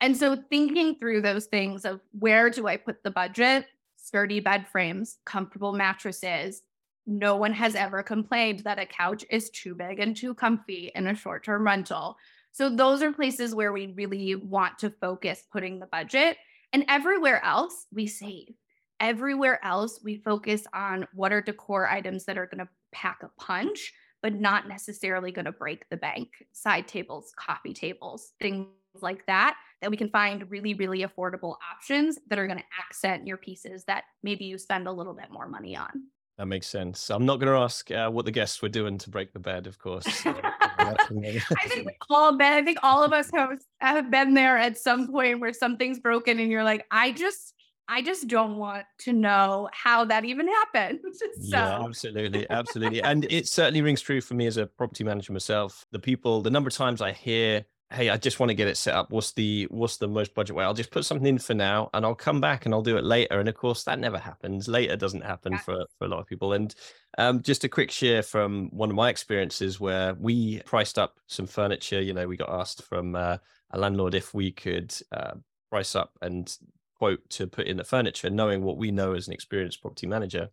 And 0.00 0.16
so 0.16 0.36
thinking 0.50 0.96
through 0.96 1.22
those 1.22 1.46
things 1.46 1.84
of 1.84 2.00
where 2.18 2.50
do 2.50 2.66
I 2.66 2.76
put 2.76 3.02
the 3.02 3.10
budget? 3.10 3.66
Sturdy 3.96 4.40
bed 4.40 4.66
frames, 4.68 5.18
comfortable 5.24 5.72
mattresses, 5.72 6.62
no 7.06 7.36
one 7.36 7.52
has 7.52 7.74
ever 7.74 8.02
complained 8.02 8.60
that 8.60 8.78
a 8.78 8.86
couch 8.86 9.24
is 9.30 9.50
too 9.50 9.74
big 9.74 10.00
and 10.00 10.16
too 10.16 10.34
comfy 10.34 10.90
in 10.94 11.06
a 11.06 11.14
short 11.14 11.44
term 11.44 11.64
rental. 11.64 12.16
So, 12.52 12.70
those 12.74 13.02
are 13.02 13.12
places 13.12 13.54
where 13.54 13.72
we 13.72 13.88
really 13.88 14.34
want 14.36 14.78
to 14.78 14.90
focus 14.90 15.42
putting 15.52 15.78
the 15.80 15.86
budget. 15.86 16.36
And 16.72 16.84
everywhere 16.88 17.44
else, 17.44 17.86
we 17.92 18.06
save. 18.06 18.54
Everywhere 19.00 19.64
else, 19.64 20.00
we 20.02 20.16
focus 20.18 20.64
on 20.72 21.06
what 21.14 21.32
are 21.32 21.40
decor 21.40 21.88
items 21.88 22.24
that 22.24 22.38
are 22.38 22.46
going 22.46 22.64
to 22.64 22.68
pack 22.92 23.22
a 23.22 23.30
punch. 23.40 23.92
but 24.22 24.32
not 24.40 24.66
necessarily 24.66 25.30
going 25.32 25.44
to 25.44 25.52
break 25.52 25.86
the 25.90 25.98
bank. 25.98 26.30
Side 26.52 26.88
tables, 26.88 27.30
coffee 27.36 27.74
tables, 27.74 28.32
things 28.40 28.68
like 29.02 29.26
that, 29.26 29.54
that 29.82 29.90
we 29.90 29.98
can 29.98 30.08
find 30.08 30.50
really, 30.50 30.72
really 30.72 31.04
affordable 31.04 31.56
options 31.70 32.18
that 32.28 32.38
are 32.38 32.46
going 32.46 32.58
to 32.58 32.64
accent 32.82 33.26
your 33.26 33.36
pieces 33.36 33.84
that 33.84 34.04
maybe 34.22 34.46
you 34.46 34.56
spend 34.56 34.88
a 34.88 34.92
little 34.92 35.12
bit 35.12 35.30
more 35.30 35.46
money 35.46 35.76
on. 35.76 35.90
That 36.38 36.46
makes 36.46 36.66
sense. 36.66 37.10
I'm 37.10 37.24
not 37.24 37.38
going 37.38 37.52
to 37.52 37.58
ask 37.58 37.90
uh, 37.92 38.10
what 38.10 38.24
the 38.24 38.32
guests 38.32 38.60
were 38.60 38.68
doing 38.68 38.98
to 38.98 39.10
break 39.10 39.32
the 39.32 39.38
bed, 39.38 39.68
of 39.68 39.78
course. 39.78 40.26
I 40.26 40.94
think 41.68 41.96
all 42.10 42.36
been. 42.36 42.52
I 42.52 42.62
think 42.62 42.78
all 42.82 43.04
of 43.04 43.12
us 43.12 43.30
have 43.32 43.58
have 43.80 44.10
been 44.10 44.34
there 44.34 44.58
at 44.58 44.76
some 44.76 45.08
point 45.08 45.40
where 45.40 45.52
something's 45.52 46.00
broken, 46.00 46.40
and 46.40 46.50
you're 46.50 46.64
like, 46.64 46.86
I 46.90 47.12
just, 47.12 47.54
I 47.88 48.02
just 48.02 48.26
don't 48.26 48.56
want 48.56 48.84
to 49.00 49.12
know 49.12 49.68
how 49.72 50.04
that 50.06 50.24
even 50.24 50.48
happened. 50.48 51.00
so. 51.12 51.56
Yeah, 51.56 51.84
absolutely, 51.84 52.50
absolutely, 52.50 53.02
and 53.02 53.30
it 53.30 53.46
certainly 53.46 53.82
rings 53.82 54.00
true 54.00 54.20
for 54.20 54.34
me 54.34 54.46
as 54.46 54.56
a 54.56 54.66
property 54.66 55.04
manager 55.04 55.32
myself. 55.32 55.86
The 55.92 56.00
people, 56.00 56.42
the 56.42 56.50
number 56.50 56.68
of 56.68 56.74
times 56.74 57.00
I 57.00 57.12
hear 57.12 57.64
hey 57.92 58.08
i 58.10 58.16
just 58.16 58.40
want 58.40 58.50
to 58.50 58.54
get 58.54 58.68
it 58.68 58.76
set 58.76 58.94
up. 58.94 59.10
What's 59.10 59.32
the 59.32 59.66
what's 59.70 59.98
the 59.98 60.08
most 60.08 60.34
budget 60.34 60.56
way? 60.56 60.64
I'll 60.64 60.74
just 60.74 60.90
put 60.90 61.04
something 61.04 61.26
in 61.26 61.38
for 61.38 61.54
now 61.54 61.90
and 61.94 62.04
i'll 62.04 62.14
come 62.14 62.40
back 62.40 62.64
and 62.64 62.74
i'll 62.74 62.82
do 62.82 62.96
it 62.96 63.04
later. 63.04 63.40
And 63.40 63.48
of 63.48 63.54
course 63.54 63.84
that 63.84 63.98
never 63.98 64.18
happens. 64.18 64.68
Later 64.68 64.96
doesn't 64.96 65.24
happen 65.24 65.52
yeah. 65.52 65.58
for 65.58 65.84
for 65.98 66.04
a 66.04 66.08
lot 66.08 66.20
of 66.20 66.26
people. 66.26 66.52
And 66.54 66.74
um, 67.18 67.42
just 67.42 67.64
a 67.64 67.68
quick 67.68 67.90
share 67.90 68.22
from 68.22 68.68
one 68.70 68.90
of 68.90 68.96
my 68.96 69.08
experiences 69.08 69.78
where 69.78 70.14
we 70.14 70.60
priced 70.62 70.98
up 70.98 71.20
some 71.28 71.46
furniture 71.46 72.00
you 72.00 72.12
know 72.12 72.26
we 72.26 72.36
got 72.36 72.50
asked 72.50 72.82
from 72.82 73.14
uh, 73.14 73.36
a 73.70 73.78
landlord 73.78 74.14
if 74.14 74.34
we 74.34 74.50
could 74.50 74.94
uh, 75.12 75.34
price 75.70 75.94
up 75.94 76.12
and 76.22 76.56
quote 76.98 77.28
to 77.28 77.46
put 77.46 77.66
in 77.66 77.76
the 77.76 77.84
furniture 77.84 78.30
knowing 78.30 78.62
what 78.62 78.78
we 78.78 78.90
know 78.90 79.12
as 79.12 79.26
an 79.26 79.34
experienced 79.34 79.82
property 79.82 80.06
manager. 80.06 80.48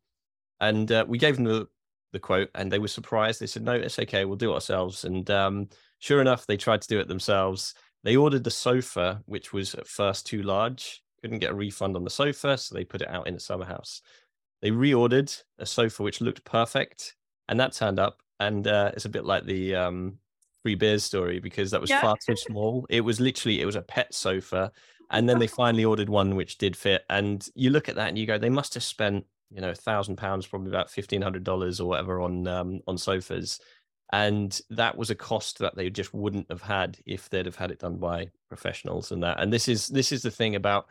And 0.60 0.92
uh, 0.92 1.06
we 1.08 1.18
gave 1.18 1.36
them 1.36 1.46
the, 1.46 1.68
the 2.12 2.20
quote 2.20 2.50
and 2.56 2.72
they 2.72 2.80
were 2.80 2.88
surprised. 2.88 3.40
They 3.40 3.48
said 3.48 3.64
no 3.64 3.74
it's 3.74 4.00
okay. 4.00 4.26
We'll 4.26 4.36
do 4.36 4.52
it 4.52 4.56
ourselves. 4.56 5.06
And 5.06 5.30
um, 5.30 5.70
Sure 6.02 6.20
enough, 6.20 6.48
they 6.48 6.58
tried 6.58 6.82
to 6.82 6.88
do 6.88 7.00
it 7.00 7.08
themselves. 7.08 7.76
They 8.04 8.16
ordered 8.16 8.44
the 8.44 8.52
sofa, 8.52 9.22
which 9.28 9.54
was 9.54 9.76
at 9.76 9.88
first 9.88 10.26
too 10.26 10.42
large, 10.42 11.04
couldn't 11.22 11.40
get 11.40 11.52
a 11.52 11.56
refund 11.56 11.96
on 11.96 12.04
the 12.04 12.10
sofa, 12.10 12.58
so 12.58 12.74
they 12.74 12.84
put 12.84 13.04
it 13.04 13.08
out 13.08 13.28
in 13.28 13.36
the 13.36 13.40
summer 13.40 13.66
house. 13.66 14.02
They 14.64 14.72
reordered 14.72 15.42
a 15.60 15.66
sofa 15.66 16.02
which 16.02 16.20
looked 16.20 16.44
perfect, 16.44 17.16
and 17.48 17.60
that 17.60 17.74
turned 17.74 18.00
up. 18.00 18.18
And 18.40 18.66
uh, 18.66 18.92
it's 18.96 19.06
a 19.06 19.10
bit 19.10 19.26
like 19.26 19.46
the 19.46 19.76
um, 19.76 20.18
three 20.64 20.74
bears 20.74 21.04
story 21.04 21.40
because 21.40 21.70
that 21.70 21.82
was 21.82 21.92
yeah. 21.92 22.02
far 22.02 22.18
too 22.26 22.36
small. 22.36 22.88
It 22.90 23.02
was 23.02 23.20
literally 23.20 23.62
it 23.62 23.66
was 23.66 23.76
a 23.76 23.84
pet 23.84 24.12
sofa, 24.12 24.72
and 25.12 25.30
then 25.30 25.38
they 25.38 25.48
finally 25.62 25.86
ordered 25.86 26.10
one 26.10 26.36
which 26.36 26.58
did 26.58 26.76
fit. 26.76 27.04
And 27.12 27.48
you 27.54 27.70
look 27.70 27.90
at 27.90 27.96
that 27.96 28.10
and 28.10 28.18
you 28.18 28.26
go, 28.26 28.40
they 28.40 28.50
must 28.50 28.74
have 28.74 28.84
spent 28.84 29.24
you 29.52 29.62
know 29.62 29.70
a 29.70 29.76
thousand 29.76 30.16
pounds, 30.16 30.48
probably 30.48 30.70
about 30.70 30.90
fifteen 30.90 31.22
hundred 31.22 31.44
dollars 31.44 31.80
or 31.80 31.88
whatever 31.88 32.22
on 32.22 32.48
um, 32.48 32.80
on 32.88 32.98
sofas 32.98 33.60
and 34.14 34.60
that 34.70 34.98
was 34.98 35.10
a 35.10 35.16
cost 35.16 35.60
that 35.60 35.76
they 35.76 35.90
just 35.90 36.14
wouldn't 36.14 36.50
have 36.50 36.62
had 36.62 36.98
if 37.06 37.30
they'd 37.30 37.46
have 37.46 37.56
had 37.56 37.72
it 37.72 37.80
done 37.80 37.98
by 37.98 38.30
professionals 38.50 39.12
and 39.12 39.24
that. 39.24 39.40
And 39.40 39.52
this 39.52 39.68
is 39.68 39.88
this 39.88 40.12
is 40.12 40.22
the 40.22 40.32
thing 40.32 40.56
about 40.56 40.88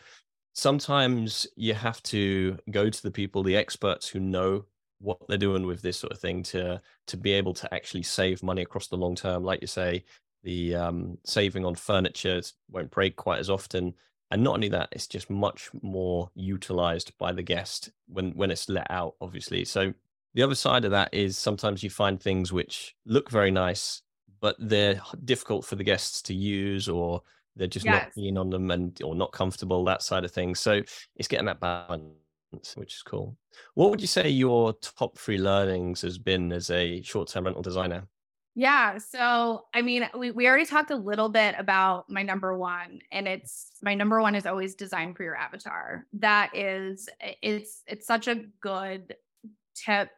sometimes 0.55 1.47
you 1.57 1.75
have 1.75 2.03
to 2.05 2.59
go 2.71 2.89
to 2.89 3.03
the 3.03 3.11
people 3.11 3.43
the 3.43 3.57
experts 3.57 4.09
who 4.09 4.21
know 4.21 4.65
what 5.01 5.19
they're 5.29 5.39
doing 5.39 5.67
with 5.67 5.81
this 5.83 5.99
sort 5.99 6.13
of 6.13 6.19
thing 6.19 6.43
to 6.43 6.81
to 7.07 7.17
be 7.17 7.33
able 7.33 7.55
to 7.55 7.73
actually 7.75 8.03
save 8.03 8.43
money 8.43 8.63
across 8.63 8.87
the 8.89 8.97
long 8.97 9.15
term. 9.15 9.45
Like 9.45 9.61
you 9.61 9.67
say 9.67 10.05
the 10.43 10.75
um, 10.75 11.19
saving 11.25 11.67
on 11.67 11.75
furniture 11.75 12.41
won't 12.71 12.91
break 12.91 13.17
quite 13.17 13.39
as 13.39 13.51
often. 13.51 13.95
And 14.31 14.43
not 14.45 14.55
only 14.55 14.69
that 14.69 14.89
it's 14.93 15.07
just 15.07 15.29
much 15.29 15.71
more 15.83 16.31
utilized 16.35 17.13
by 17.19 17.33
the 17.33 17.43
guest 17.43 17.91
when 18.07 18.31
when 18.33 18.51
it's 18.51 18.69
let 18.71 18.91
out 18.91 19.17
obviously. 19.21 19.65
So 19.67 19.93
the 20.35 20.43
other 20.43 20.55
side 20.55 20.85
of 20.85 20.93
that 20.93 21.13
is 21.13 21.37
sometimes 21.37 21.83
you 21.83 21.91
find 21.91 22.21
things 22.21 22.53
which 22.53 22.95
look 23.07 23.31
very 23.31 23.51
nice, 23.51 24.03
but 24.41 24.57
they're 24.59 25.01
difficult 25.25 25.65
for 25.65 25.77
the 25.77 25.85
guests 25.85 26.23
to 26.23 26.35
use 26.35 26.89
or 26.89 27.23
they're 27.57 27.67
just 27.67 27.85
yes. 27.85 28.05
not 28.05 28.15
keen 28.15 28.39
on 28.39 28.49
them 28.49 28.71
and 28.71 29.01
or 29.03 29.15
not 29.15 29.33
comfortable, 29.33 29.85
that 29.85 30.03
side 30.03 30.25
of 30.25 30.31
things. 30.31 30.61
So 30.61 30.83
it's 31.17 31.29
getting 31.29 31.47
that 31.47 31.61
balance, 31.61 32.15
which 32.77 32.95
is 32.95 33.03
cool. 33.03 33.37
What 33.75 33.91
would 33.91 34.01
you 34.01 34.07
say 34.07 34.29
your 34.29 34.73
top 34.75 35.19
three 35.19 35.39
learnings 35.39 36.01
has 36.03 36.17
been 36.17 36.53
as 36.53 36.71
a 36.71 37.03
short-term 37.03 37.45
rental 37.45 37.63
designer? 37.63 38.07
Yeah. 38.55 38.99
So, 38.99 39.65
I 39.75 39.83
mean, 39.83 40.09
we, 40.17 40.31
we 40.31 40.49
already 40.49 40.67
talked 40.67 40.91
a 40.91 40.97
little 40.97 41.29
bit 41.29 41.55
about 41.59 42.09
my 42.09 42.23
number 42.23 42.57
one, 42.57 43.01
and 43.13 43.29
it's 43.29 43.73
my 43.83 43.95
number 43.95 44.21
one 44.21 44.35
is 44.35 44.47
always 44.47 44.75
design 44.75 45.15
for 45.15 45.23
your 45.23 45.37
avatar. 45.37 46.07
That 46.15 46.51
is, 46.55 47.09
it's, 47.43 47.83
it's 47.87 48.07
such 48.07 48.27
a 48.29 48.45
good 48.61 49.15
tip 49.75 50.11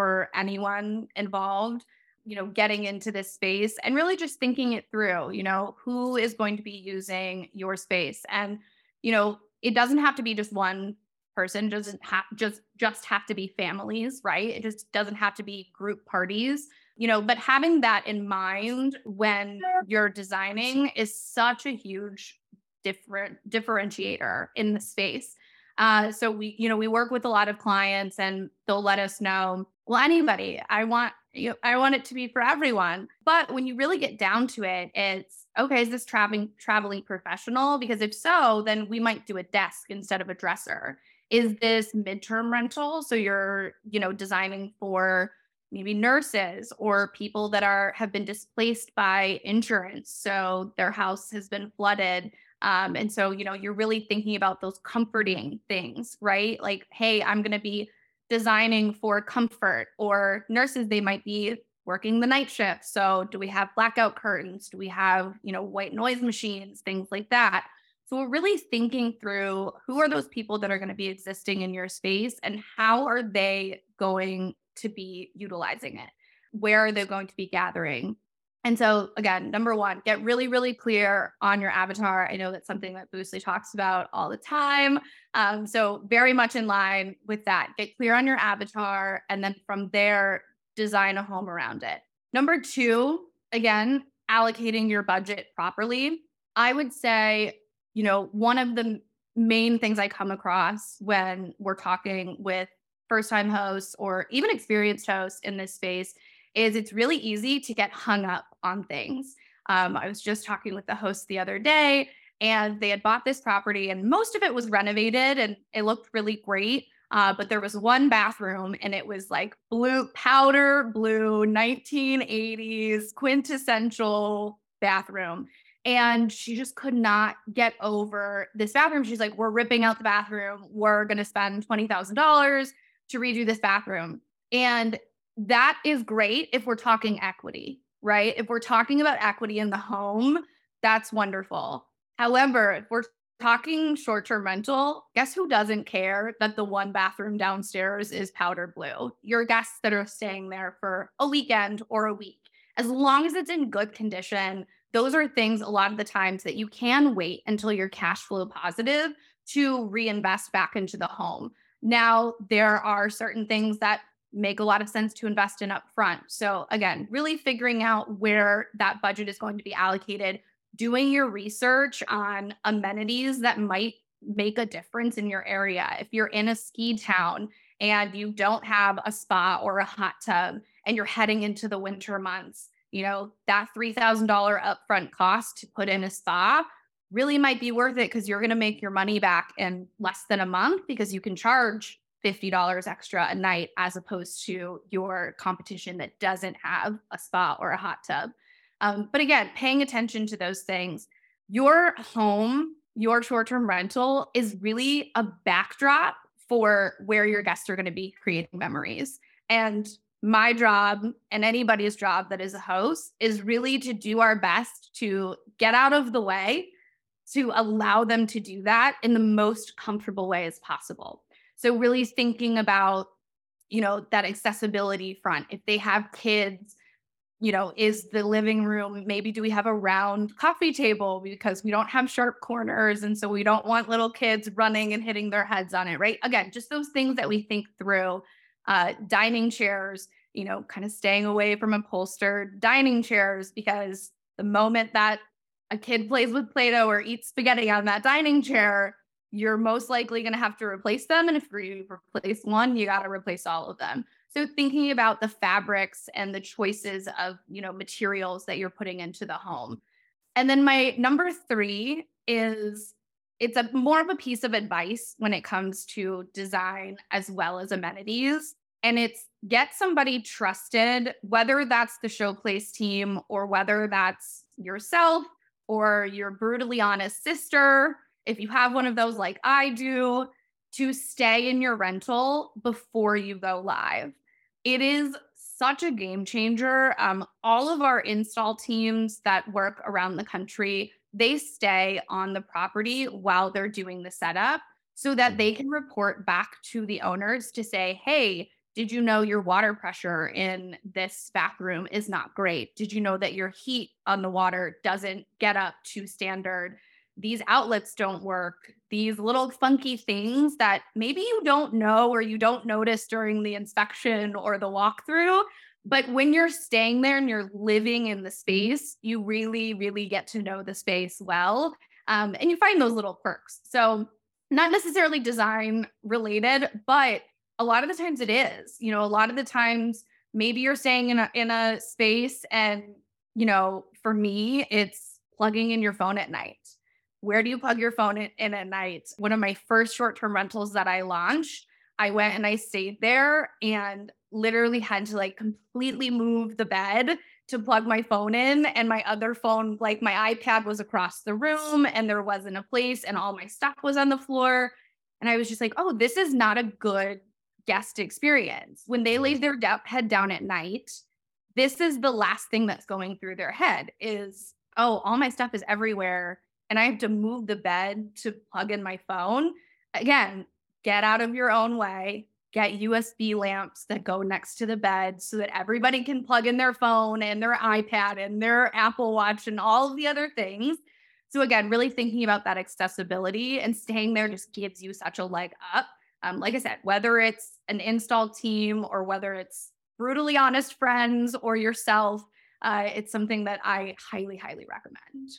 for 0.00 0.30
anyone 0.34 1.06
involved 1.14 1.84
you 2.24 2.34
know 2.34 2.46
getting 2.46 2.84
into 2.84 3.12
this 3.12 3.30
space 3.30 3.76
and 3.82 3.94
really 3.94 4.16
just 4.16 4.40
thinking 4.40 4.72
it 4.72 4.90
through 4.90 5.30
you 5.30 5.42
know 5.42 5.76
who 5.84 6.16
is 6.16 6.32
going 6.32 6.56
to 6.56 6.62
be 6.62 6.70
using 6.70 7.50
your 7.52 7.76
space. 7.76 8.24
And 8.30 8.60
you 9.02 9.12
know 9.12 9.38
it 9.60 9.74
doesn't 9.74 9.98
have 9.98 10.16
to 10.16 10.22
be 10.22 10.32
just 10.32 10.54
one 10.54 10.96
person 11.36 11.68
doesn't 11.68 12.02
have 12.02 12.24
just 12.34 12.62
just 12.78 13.04
have 13.04 13.26
to 13.26 13.34
be 13.34 13.52
families 13.58 14.22
right? 14.24 14.48
It 14.48 14.62
just 14.62 14.90
doesn't 14.90 15.16
have 15.16 15.34
to 15.34 15.42
be 15.42 15.70
group 15.74 16.06
parties 16.06 16.68
you 16.96 17.06
know 17.06 17.20
but 17.20 17.36
having 17.36 17.82
that 17.82 18.06
in 18.06 18.26
mind 18.26 18.96
when 19.04 19.60
you're 19.86 20.08
designing 20.08 20.88
is 20.96 21.14
such 21.14 21.66
a 21.66 21.76
huge 21.76 22.40
different 22.84 23.36
differentiator 23.50 24.46
in 24.56 24.72
the 24.72 24.80
space 24.80 25.36
uh, 25.80 26.12
so 26.12 26.30
we 26.30 26.54
you 26.58 26.68
know 26.68 26.76
we 26.76 26.86
work 26.86 27.10
with 27.10 27.24
a 27.24 27.28
lot 27.28 27.48
of 27.48 27.58
clients 27.58 28.20
and 28.20 28.50
they'll 28.66 28.82
let 28.82 29.00
us 29.00 29.20
know 29.20 29.66
well 29.86 30.00
anybody 30.00 30.62
i 30.68 30.84
want 30.84 31.12
you 31.32 31.48
know, 31.48 31.56
i 31.64 31.76
want 31.76 31.94
it 31.94 32.04
to 32.04 32.14
be 32.14 32.28
for 32.28 32.42
everyone. 32.42 33.08
But 33.24 33.52
when 33.52 33.66
you 33.66 33.76
really 33.76 33.98
get 33.98 34.18
down 34.18 34.46
to 34.48 34.64
it 34.64 34.90
it's 34.94 35.46
okay 35.58 35.82
is 35.82 35.88
this 35.88 36.04
traveling 36.04 36.50
traveling 36.58 37.02
professional? 37.02 37.78
Because 37.78 38.00
if 38.00 38.14
so 38.14 38.62
then 38.64 38.88
we 38.88 39.00
might 39.00 39.26
do 39.26 39.38
a 39.38 39.42
desk 39.42 39.86
instead 39.88 40.20
of 40.20 40.28
a 40.28 40.34
dresser. 40.34 40.98
Is 41.30 41.54
this 41.60 41.92
midterm 41.94 42.50
rental? 42.52 43.02
So 43.02 43.14
you're 43.14 43.72
you 43.88 44.00
know 44.00 44.12
designing 44.12 44.74
for 44.78 45.32
maybe 45.72 45.94
nurses 45.94 46.72
or 46.78 47.12
people 47.16 47.48
that 47.50 47.62
are 47.62 47.94
have 47.96 48.12
been 48.12 48.24
displaced 48.24 48.94
by 48.96 49.40
insurance. 49.44 50.10
So 50.10 50.72
their 50.76 50.90
house 50.90 51.30
has 51.30 51.48
been 51.48 51.72
flooded 51.76 52.32
um, 52.62 52.96
and 52.96 53.12
so 53.12 53.30
you 53.30 53.44
know 53.44 53.54
you're 53.54 53.72
really 53.72 54.00
thinking 54.08 54.36
about 54.36 54.60
those 54.60 54.78
comforting 54.82 55.60
things 55.68 56.16
right? 56.20 56.60
Like 56.62 56.86
hey 56.92 57.22
i'm 57.22 57.42
going 57.42 57.52
to 57.52 57.58
be 57.58 57.90
designing 58.28 58.94
for 58.94 59.20
comfort 59.20 59.88
or 59.98 60.46
nurses 60.48 60.88
they 60.88 61.00
might 61.00 61.24
be 61.24 61.56
working 61.84 62.20
the 62.20 62.26
night 62.26 62.48
shift 62.48 62.84
so 62.84 63.26
do 63.30 63.38
we 63.38 63.48
have 63.48 63.74
blackout 63.74 64.14
curtains? 64.16 64.68
Do 64.68 64.78
we 64.78 64.88
have 64.88 65.34
you 65.42 65.52
know 65.52 65.62
white 65.62 65.92
noise 65.92 66.22
machines? 66.22 66.80
Things 66.82 67.08
like 67.10 67.28
that. 67.30 67.66
So 68.06 68.16
we're 68.16 68.28
really 68.28 68.56
thinking 68.58 69.14
through 69.20 69.70
who 69.86 70.00
are 70.00 70.08
those 70.08 70.26
people 70.26 70.58
that 70.58 70.70
are 70.72 70.78
going 70.78 70.88
to 70.88 70.96
be 70.96 71.06
existing 71.06 71.62
in 71.62 71.72
your 71.72 71.88
space 71.88 72.34
and 72.42 72.60
how 72.76 73.06
are 73.06 73.22
they 73.22 73.82
going 73.98 74.54
to 74.76 74.88
be 74.88 75.30
utilizing 75.36 75.96
it? 75.96 76.08
Where 76.50 76.84
are 76.84 76.90
they 76.90 77.04
going 77.06 77.28
to 77.28 77.36
be 77.36 77.46
gathering 77.46 78.16
and 78.64 78.78
so 78.78 79.10
again, 79.16 79.50
number 79.50 79.74
one, 79.74 80.02
get 80.04 80.22
really, 80.22 80.46
really 80.46 80.74
clear 80.74 81.34
on 81.40 81.60
your 81.60 81.70
avatar. 81.70 82.28
I 82.30 82.36
know 82.36 82.52
that's 82.52 82.66
something 82.66 82.92
that 82.94 83.10
Boostly 83.10 83.42
talks 83.42 83.72
about 83.72 84.08
all 84.12 84.28
the 84.28 84.36
time. 84.36 84.98
Um, 85.32 85.66
so 85.66 86.02
very 86.06 86.34
much 86.34 86.56
in 86.56 86.66
line 86.66 87.16
with 87.26 87.44
that. 87.46 87.72
Get 87.78 87.96
clear 87.96 88.14
on 88.14 88.26
your 88.26 88.36
avatar, 88.36 89.22
and 89.30 89.42
then 89.42 89.54
from 89.66 89.88
there, 89.92 90.42
design 90.76 91.16
a 91.16 91.22
home 91.22 91.48
around 91.48 91.82
it. 91.82 92.00
Number 92.32 92.60
two, 92.60 93.26
again, 93.52 94.04
allocating 94.30 94.88
your 94.88 95.02
budget 95.02 95.46
properly. 95.54 96.20
I 96.54 96.72
would 96.72 96.92
say, 96.92 97.58
you 97.94 98.02
know, 98.02 98.28
one 98.32 98.58
of 98.58 98.74
the 98.74 99.00
main 99.36 99.78
things 99.78 99.98
I 99.98 100.08
come 100.08 100.30
across 100.30 100.96
when 101.00 101.54
we're 101.58 101.74
talking 101.74 102.36
with 102.38 102.68
first 103.08 103.30
time 103.30 103.48
hosts 103.48 103.96
or 103.98 104.26
even 104.30 104.50
experienced 104.50 105.06
hosts 105.06 105.40
in 105.42 105.56
this 105.56 105.74
space 105.74 106.14
is 106.54 106.76
it's 106.76 106.92
really 106.92 107.16
easy 107.16 107.60
to 107.60 107.74
get 107.74 107.90
hung 107.90 108.24
up 108.24 108.44
on 108.62 108.84
things. 108.84 109.34
Um, 109.68 109.96
I 109.96 110.08
was 110.08 110.20
just 110.20 110.44
talking 110.44 110.74
with 110.74 110.86
the 110.86 110.94
host 110.94 111.28
the 111.28 111.38
other 111.38 111.58
day, 111.58 112.10
and 112.40 112.80
they 112.80 112.88
had 112.88 113.02
bought 113.02 113.24
this 113.24 113.40
property, 113.40 113.90
and 113.90 114.08
most 114.08 114.34
of 114.34 114.42
it 114.42 114.54
was 114.54 114.68
renovated 114.68 115.38
and 115.38 115.56
it 115.72 115.82
looked 115.82 116.10
really 116.12 116.42
great. 116.44 116.86
Uh, 117.12 117.34
but 117.36 117.48
there 117.48 117.60
was 117.60 117.76
one 117.76 118.08
bathroom, 118.08 118.74
and 118.82 118.94
it 118.94 119.04
was 119.04 119.30
like 119.30 119.56
blue, 119.68 120.06
powder 120.14 120.90
blue, 120.94 121.44
1980s 121.44 123.12
quintessential 123.14 124.60
bathroom. 124.80 125.48
And 125.84 126.30
she 126.30 126.56
just 126.56 126.74
could 126.76 126.94
not 126.94 127.36
get 127.52 127.74
over 127.80 128.48
this 128.54 128.72
bathroom. 128.72 129.02
She's 129.02 129.18
like, 129.18 129.36
We're 129.36 129.50
ripping 129.50 129.82
out 129.82 129.98
the 129.98 130.04
bathroom. 130.04 130.66
We're 130.70 131.04
going 131.04 131.18
to 131.18 131.24
spend 131.24 131.66
$20,000 131.66 132.68
to 133.08 133.18
redo 133.18 133.44
this 133.44 133.58
bathroom. 133.58 134.20
And 134.52 134.98
that 135.36 135.78
is 135.84 136.02
great 136.02 136.50
if 136.52 136.66
we're 136.66 136.76
talking 136.76 137.20
equity, 137.22 137.80
right? 138.02 138.34
If 138.36 138.48
we're 138.48 138.60
talking 138.60 139.00
about 139.00 139.22
equity 139.22 139.58
in 139.58 139.70
the 139.70 139.76
home, 139.76 140.38
that's 140.82 141.12
wonderful. 141.12 141.86
However, 142.16 142.72
if 142.72 142.84
we're 142.90 143.04
talking 143.40 143.96
short 143.96 144.26
term 144.26 144.44
rental, 144.44 145.06
guess 145.14 145.34
who 145.34 145.48
doesn't 145.48 145.84
care 145.86 146.34
that 146.40 146.56
the 146.56 146.64
one 146.64 146.92
bathroom 146.92 147.36
downstairs 147.36 148.12
is 148.12 148.30
powder 148.32 148.72
blue? 148.74 149.10
Your 149.22 149.44
guests 149.44 149.78
that 149.82 149.92
are 149.92 150.06
staying 150.06 150.50
there 150.50 150.76
for 150.80 151.10
a 151.18 151.28
weekend 151.28 151.82
or 151.88 152.06
a 152.06 152.14
week. 152.14 152.38
As 152.76 152.86
long 152.86 153.26
as 153.26 153.34
it's 153.34 153.50
in 153.50 153.70
good 153.70 153.92
condition, 153.92 154.66
those 154.92 155.14
are 155.14 155.28
things 155.28 155.60
a 155.60 155.68
lot 155.68 155.92
of 155.92 155.98
the 155.98 156.04
times 156.04 156.42
that 156.42 156.56
you 156.56 156.66
can 156.66 157.14
wait 157.14 157.42
until 157.46 157.72
you're 157.72 157.88
cash 157.88 158.20
flow 158.20 158.46
positive 158.46 159.12
to 159.48 159.86
reinvest 159.86 160.52
back 160.52 160.76
into 160.76 160.96
the 160.96 161.06
home. 161.06 161.50
Now, 161.82 162.34
there 162.48 162.78
are 162.78 163.08
certain 163.08 163.46
things 163.46 163.78
that 163.78 164.00
make 164.32 164.60
a 164.60 164.64
lot 164.64 164.80
of 164.80 164.88
sense 164.88 165.12
to 165.14 165.26
invest 165.26 165.62
in 165.62 165.70
upfront. 165.70 166.20
So, 166.28 166.66
again, 166.70 167.08
really 167.10 167.36
figuring 167.36 167.82
out 167.82 168.18
where 168.18 168.68
that 168.78 169.02
budget 169.02 169.28
is 169.28 169.38
going 169.38 169.58
to 169.58 169.64
be 169.64 169.74
allocated, 169.74 170.40
doing 170.76 171.10
your 171.10 171.28
research 171.28 172.02
on 172.08 172.54
amenities 172.64 173.40
that 173.40 173.58
might 173.58 173.94
make 174.22 174.58
a 174.58 174.66
difference 174.66 175.18
in 175.18 175.28
your 175.28 175.44
area. 175.46 175.96
If 175.98 176.08
you're 176.12 176.26
in 176.26 176.48
a 176.48 176.54
ski 176.54 176.96
town 176.96 177.48
and 177.80 178.14
you 178.14 178.32
don't 178.32 178.64
have 178.64 178.98
a 179.04 179.12
spa 179.12 179.60
or 179.62 179.78
a 179.78 179.84
hot 179.84 180.16
tub 180.24 180.60
and 180.86 180.96
you're 180.96 181.06
heading 181.06 181.42
into 181.42 181.68
the 181.68 181.78
winter 181.78 182.18
months, 182.18 182.68
you 182.90 183.02
know, 183.02 183.32
that 183.46 183.68
$3,000 183.76 184.28
upfront 184.62 185.10
cost 185.12 185.58
to 185.58 185.66
put 185.66 185.88
in 185.88 186.04
a 186.04 186.10
spa 186.10 186.64
really 187.10 187.38
might 187.38 187.60
be 187.60 187.72
worth 187.72 187.96
it 187.96 188.10
because 188.10 188.28
you're 188.28 188.40
going 188.40 188.50
to 188.50 188.56
make 188.56 188.80
your 188.80 188.90
money 188.90 189.18
back 189.18 189.52
in 189.58 189.86
less 189.98 190.24
than 190.28 190.40
a 190.40 190.46
month 190.46 190.86
because 190.86 191.12
you 191.12 191.20
can 191.20 191.34
charge 191.34 191.99
$50 192.24 192.86
extra 192.86 193.28
a 193.30 193.34
night 193.34 193.70
as 193.76 193.96
opposed 193.96 194.44
to 194.46 194.80
your 194.90 195.34
competition 195.38 195.96
that 195.98 196.18
doesn't 196.18 196.56
have 196.62 196.98
a 197.10 197.18
spa 197.18 197.56
or 197.60 197.70
a 197.70 197.76
hot 197.76 197.98
tub. 198.06 198.30
Um, 198.80 199.08
but 199.12 199.20
again, 199.20 199.50
paying 199.54 199.82
attention 199.82 200.26
to 200.26 200.36
those 200.36 200.62
things. 200.62 201.08
Your 201.48 201.94
home, 201.98 202.76
your 202.94 203.22
short 203.22 203.48
term 203.48 203.68
rental 203.68 204.30
is 204.34 204.56
really 204.60 205.10
a 205.14 205.24
backdrop 205.44 206.16
for 206.48 206.94
where 207.04 207.26
your 207.26 207.42
guests 207.42 207.68
are 207.70 207.76
going 207.76 207.86
to 207.86 207.92
be 207.92 208.14
creating 208.22 208.58
memories. 208.58 209.20
And 209.48 209.88
my 210.22 210.52
job 210.52 211.06
and 211.30 211.44
anybody's 211.44 211.96
job 211.96 212.28
that 212.30 212.40
is 212.40 212.54
a 212.54 212.58
host 212.58 213.14
is 213.20 213.42
really 213.42 213.78
to 213.78 213.92
do 213.92 214.20
our 214.20 214.36
best 214.36 214.90
to 214.94 215.36
get 215.58 215.74
out 215.74 215.92
of 215.92 216.12
the 216.12 216.20
way 216.20 216.68
to 217.32 217.52
allow 217.54 218.04
them 218.04 218.26
to 218.26 218.40
do 218.40 218.62
that 218.62 218.96
in 219.02 219.14
the 219.14 219.20
most 219.20 219.76
comfortable 219.76 220.28
way 220.28 220.46
as 220.46 220.58
possible. 220.58 221.22
So 221.60 221.76
really 221.76 222.06
thinking 222.06 222.56
about, 222.56 223.08
you 223.68 223.82
know, 223.82 224.06
that 224.10 224.24
accessibility 224.24 225.20
front. 225.22 225.46
If 225.50 225.60
they 225.66 225.76
have 225.76 226.08
kids, 226.12 226.74
you 227.38 227.52
know, 227.52 227.74
is 227.76 228.08
the 228.08 228.22
living 228.22 228.64
room, 228.64 229.04
maybe 229.06 229.30
do 229.30 229.42
we 229.42 229.50
have 229.50 229.66
a 229.66 229.74
round 229.74 230.34
coffee 230.38 230.72
table 230.72 231.20
because 231.22 231.62
we 231.62 231.70
don't 231.70 231.88
have 231.88 232.10
sharp 232.10 232.40
corners. 232.40 233.02
And 233.02 233.16
so 233.16 233.28
we 233.28 233.42
don't 233.42 233.66
want 233.66 233.90
little 233.90 234.10
kids 234.10 234.48
running 234.54 234.94
and 234.94 235.02
hitting 235.02 235.28
their 235.28 235.44
heads 235.44 235.74
on 235.74 235.86
it, 235.86 236.00
right? 236.00 236.18
Again, 236.22 236.50
just 236.50 236.70
those 236.70 236.88
things 236.88 237.16
that 237.16 237.28
we 237.28 237.42
think 237.42 237.66
through. 237.78 238.22
Uh, 238.66 238.94
dining 239.08 239.50
chairs, 239.50 240.08
you 240.32 240.44
know, 240.44 240.62
kind 240.62 240.84
of 240.86 240.92
staying 240.92 241.26
away 241.26 241.56
from 241.56 241.74
upholstered 241.74 242.58
dining 242.58 243.02
chairs 243.02 243.52
because 243.52 244.12
the 244.38 244.44
moment 244.44 244.94
that 244.94 245.20
a 245.70 245.76
kid 245.76 246.08
plays 246.08 246.32
with 246.32 246.50
Play 246.52 246.70
Doh 246.70 246.88
or 246.88 247.02
eats 247.02 247.28
spaghetti 247.28 247.70
on 247.70 247.84
that 247.84 248.02
dining 248.02 248.40
chair, 248.42 248.96
you're 249.32 249.56
most 249.56 249.88
likely 249.90 250.22
going 250.22 250.32
to 250.32 250.38
have 250.38 250.56
to 250.58 250.64
replace 250.64 251.06
them. 251.06 251.28
And 251.28 251.36
if 251.36 251.46
you 251.52 251.86
replace 251.88 252.42
one, 252.44 252.76
you 252.76 252.86
got 252.86 253.02
to 253.02 253.10
replace 253.10 253.46
all 253.46 253.68
of 253.68 253.78
them. 253.78 254.04
So 254.32 254.46
thinking 254.46 254.90
about 254.90 255.20
the 255.20 255.28
fabrics 255.28 256.08
and 256.14 256.34
the 256.34 256.40
choices 256.40 257.08
of, 257.18 257.38
you 257.48 257.62
know, 257.62 257.72
materials 257.72 258.44
that 258.46 258.58
you're 258.58 258.70
putting 258.70 259.00
into 259.00 259.26
the 259.26 259.34
home. 259.34 259.80
And 260.36 260.48
then 260.48 260.64
my 260.64 260.94
number 260.98 261.30
three 261.32 262.08
is 262.26 262.94
it's 263.40 263.56
a 263.56 263.68
more 263.72 264.00
of 264.00 264.08
a 264.10 264.16
piece 264.16 264.44
of 264.44 264.52
advice 264.52 265.14
when 265.18 265.32
it 265.32 265.42
comes 265.42 265.84
to 265.86 266.28
design 266.34 266.98
as 267.10 267.30
well 267.30 267.58
as 267.58 267.72
amenities. 267.72 268.54
And 268.82 268.98
it's 268.98 269.26
get 269.48 269.74
somebody 269.74 270.20
trusted, 270.22 271.14
whether 271.22 271.64
that's 271.64 271.98
the 271.98 272.08
showplace 272.08 272.72
team 272.72 273.20
or 273.28 273.46
whether 273.46 273.88
that's 273.88 274.44
yourself 274.56 275.24
or 275.66 276.06
your 276.06 276.30
brutally 276.30 276.80
honest 276.80 277.22
sister, 277.22 277.96
if 278.30 278.40
you 278.40 278.48
have 278.48 278.72
one 278.72 278.86
of 278.86 278.96
those 278.96 279.16
like 279.16 279.38
I 279.44 279.70
do, 279.70 280.28
to 280.72 280.92
stay 280.92 281.50
in 281.50 281.60
your 281.60 281.76
rental 281.76 282.52
before 282.62 283.16
you 283.16 283.34
go 283.34 283.60
live. 283.64 284.12
It 284.64 284.80
is 284.80 285.16
such 285.34 285.82
a 285.82 285.90
game 285.90 286.24
changer. 286.24 286.94
Um, 286.98 287.26
all 287.42 287.68
of 287.68 287.82
our 287.82 288.00
install 288.00 288.54
teams 288.54 289.20
that 289.24 289.52
work 289.52 289.82
around 289.84 290.16
the 290.16 290.24
country, 290.24 290.92
they 291.12 291.38
stay 291.38 292.00
on 292.08 292.32
the 292.32 292.40
property 292.40 293.06
while 293.06 293.50
they're 293.50 293.68
doing 293.68 294.02
the 294.02 294.10
setup 294.10 294.60
so 294.94 295.14
that 295.14 295.36
they 295.38 295.52
can 295.52 295.68
report 295.68 296.24
back 296.24 296.62
to 296.62 296.86
the 296.86 297.00
owners 297.00 297.50
to 297.52 297.64
say, 297.64 298.00
hey, 298.04 298.50
did 298.76 298.92
you 298.92 299.02
know 299.02 299.22
your 299.22 299.40
water 299.40 299.74
pressure 299.74 300.28
in 300.28 300.76
this 300.84 301.30
bathroom 301.34 301.88
is 301.90 302.08
not 302.08 302.34
great? 302.34 302.76
Did 302.76 302.92
you 302.92 303.00
know 303.00 303.16
that 303.16 303.34
your 303.34 303.48
heat 303.48 303.90
on 304.06 304.22
the 304.22 304.30
water 304.30 304.76
doesn't 304.84 305.26
get 305.40 305.56
up 305.56 305.74
to 305.94 306.06
standard? 306.06 306.78
These 307.20 307.42
outlets 307.46 307.94
don't 307.94 308.22
work. 308.22 308.72
These 308.90 309.18
little 309.18 309.50
funky 309.50 309.96
things 309.96 310.56
that 310.56 310.82
maybe 310.94 311.20
you 311.20 311.42
don't 311.44 311.74
know 311.74 312.10
or 312.10 312.22
you 312.22 312.38
don't 312.38 312.66
notice 312.66 313.06
during 313.06 313.42
the 313.42 313.54
inspection 313.54 314.34
or 314.34 314.58
the 314.58 314.66
walkthrough. 314.66 315.42
But 315.84 316.08
when 316.08 316.32
you're 316.32 316.50
staying 316.50 317.02
there 317.02 317.18
and 317.18 317.28
you're 317.28 317.50
living 317.54 318.08
in 318.08 318.22
the 318.22 318.30
space, 318.30 318.96
you 319.02 319.22
really, 319.22 319.74
really 319.74 320.06
get 320.06 320.26
to 320.28 320.42
know 320.42 320.62
the 320.62 320.74
space 320.74 321.20
well. 321.20 321.74
Um, 322.08 322.36
and 322.38 322.50
you 322.50 322.56
find 322.56 322.80
those 322.80 322.92
little 322.92 323.14
quirks. 323.14 323.60
So, 323.64 324.08
not 324.50 324.72
necessarily 324.72 325.20
design 325.20 325.86
related, 326.02 326.68
but 326.86 327.22
a 327.60 327.64
lot 327.64 327.84
of 327.84 327.88
the 327.88 328.02
times 328.02 328.20
it 328.20 328.30
is. 328.30 328.76
You 328.80 328.90
know, 328.90 329.04
a 329.04 329.06
lot 329.06 329.30
of 329.30 329.36
the 329.36 329.44
times 329.44 330.04
maybe 330.34 330.60
you're 330.60 330.74
staying 330.74 331.10
in 331.10 331.18
a 331.18 331.30
in 331.34 331.50
a 331.50 331.80
space 331.80 332.44
and 332.50 332.82
you 333.36 333.46
know, 333.46 333.84
for 334.02 334.12
me 334.12 334.66
it's 334.70 335.20
plugging 335.36 335.70
in 335.70 335.82
your 335.82 335.92
phone 335.92 336.18
at 336.18 336.30
night. 336.30 336.58
Where 337.20 337.42
do 337.42 337.50
you 337.50 337.58
plug 337.58 337.78
your 337.78 337.92
phone 337.92 338.16
in, 338.16 338.30
in 338.38 338.54
at 338.54 338.66
night? 338.66 339.08
One 339.18 339.32
of 339.32 339.40
my 339.40 339.54
first 339.68 339.94
short-term 339.94 340.34
rentals 340.34 340.72
that 340.72 340.86
I 340.86 341.02
launched, 341.02 341.66
I 341.98 342.10
went 342.10 342.34
and 342.34 342.46
I 342.46 342.56
stayed 342.56 343.00
there 343.00 343.50
and 343.62 344.10
literally 344.32 344.80
had 344.80 345.06
to 345.06 345.16
like 345.16 345.36
completely 345.36 346.08
move 346.10 346.56
the 346.56 346.64
bed 346.64 347.18
to 347.48 347.58
plug 347.58 347.84
my 347.86 348.00
phone 348.00 348.34
in 348.34 348.64
and 348.64 348.88
my 348.88 349.02
other 349.06 349.34
phone 349.34 349.76
like 349.80 350.00
my 350.00 350.34
iPad 350.34 350.64
was 350.64 350.78
across 350.78 351.22
the 351.22 351.34
room 351.34 351.84
and 351.84 352.08
there 352.08 352.22
wasn't 352.22 352.56
a 352.56 352.62
place 352.62 353.02
and 353.02 353.16
all 353.16 353.34
my 353.34 353.46
stuff 353.46 353.74
was 353.82 353.96
on 353.96 354.08
the 354.08 354.16
floor 354.16 354.70
and 355.20 355.28
I 355.28 355.36
was 355.36 355.48
just 355.48 355.60
like, 355.60 355.74
"Oh, 355.76 355.92
this 355.92 356.16
is 356.16 356.32
not 356.32 356.56
a 356.56 356.62
good 356.62 357.20
guest 357.66 357.98
experience. 357.98 358.82
When 358.86 359.04
they 359.04 359.14
mm-hmm. 359.14 359.22
lay 359.22 359.34
their 359.34 359.58
head 359.84 360.08
down 360.08 360.30
at 360.30 360.42
night, 360.42 360.90
this 361.56 361.80
is 361.80 362.00
the 362.00 362.10
last 362.10 362.48
thing 362.50 362.66
that's 362.66 362.86
going 362.86 363.16
through 363.16 363.36
their 363.36 363.52
head 363.52 363.92
is, 364.00 364.54
oh, 364.76 364.98
all 365.04 365.16
my 365.16 365.28
stuff 365.28 365.54
is 365.54 365.64
everywhere 365.68 366.40
and 366.70 366.78
I 366.78 366.84
have 366.84 366.98
to 366.98 367.08
move 367.08 367.46
the 367.46 367.56
bed 367.56 368.16
to 368.22 368.32
plug 368.32 368.70
in 368.70 368.82
my 368.82 368.98
phone. 369.08 369.52
Again, 369.92 370.46
get 370.82 371.04
out 371.04 371.20
of 371.20 371.34
your 371.34 371.50
own 371.50 371.76
way. 371.76 372.28
Get 372.52 372.80
USB 372.80 373.36
lamps 373.36 373.84
that 373.84 374.02
go 374.02 374.22
next 374.22 374.56
to 374.56 374.66
the 374.66 374.76
bed 374.76 375.22
so 375.22 375.36
that 375.36 375.56
everybody 375.56 376.02
can 376.02 376.24
plug 376.24 376.46
in 376.46 376.56
their 376.56 376.72
phone 376.72 377.22
and 377.22 377.40
their 377.40 377.56
iPad 377.56 378.24
and 378.24 378.42
their 378.42 378.74
Apple 378.74 379.14
Watch 379.14 379.46
and 379.46 379.60
all 379.60 379.90
of 379.90 379.96
the 379.96 380.06
other 380.06 380.30
things. 380.30 380.78
So, 381.28 381.42
again, 381.42 381.70
really 381.70 381.90
thinking 381.90 382.24
about 382.24 382.44
that 382.44 382.58
accessibility 382.58 383.60
and 383.60 383.76
staying 383.76 384.14
there 384.14 384.28
just 384.28 384.52
gives 384.52 384.82
you 384.82 384.92
such 384.92 385.20
a 385.20 385.24
leg 385.24 385.52
up 385.74 385.86
um, 386.22 386.38
like 386.38 386.54
I 386.54 386.58
said, 386.58 386.78
whether 386.82 387.18
it's 387.18 387.58
an 387.68 387.80
install 387.80 388.28
team 388.28 388.86
or 388.90 389.04
whether 389.04 389.34
it's 389.34 389.72
brutally 389.98 390.36
honest 390.36 390.78
friends 390.78 391.34
or 391.34 391.56
yourself, 391.56 392.24
uh, 392.62 392.88
it's 392.94 393.12
something 393.12 393.44
that 393.44 393.60
I 393.64 393.96
highly, 393.98 394.36
highly 394.36 394.66
recommend. 394.68 395.30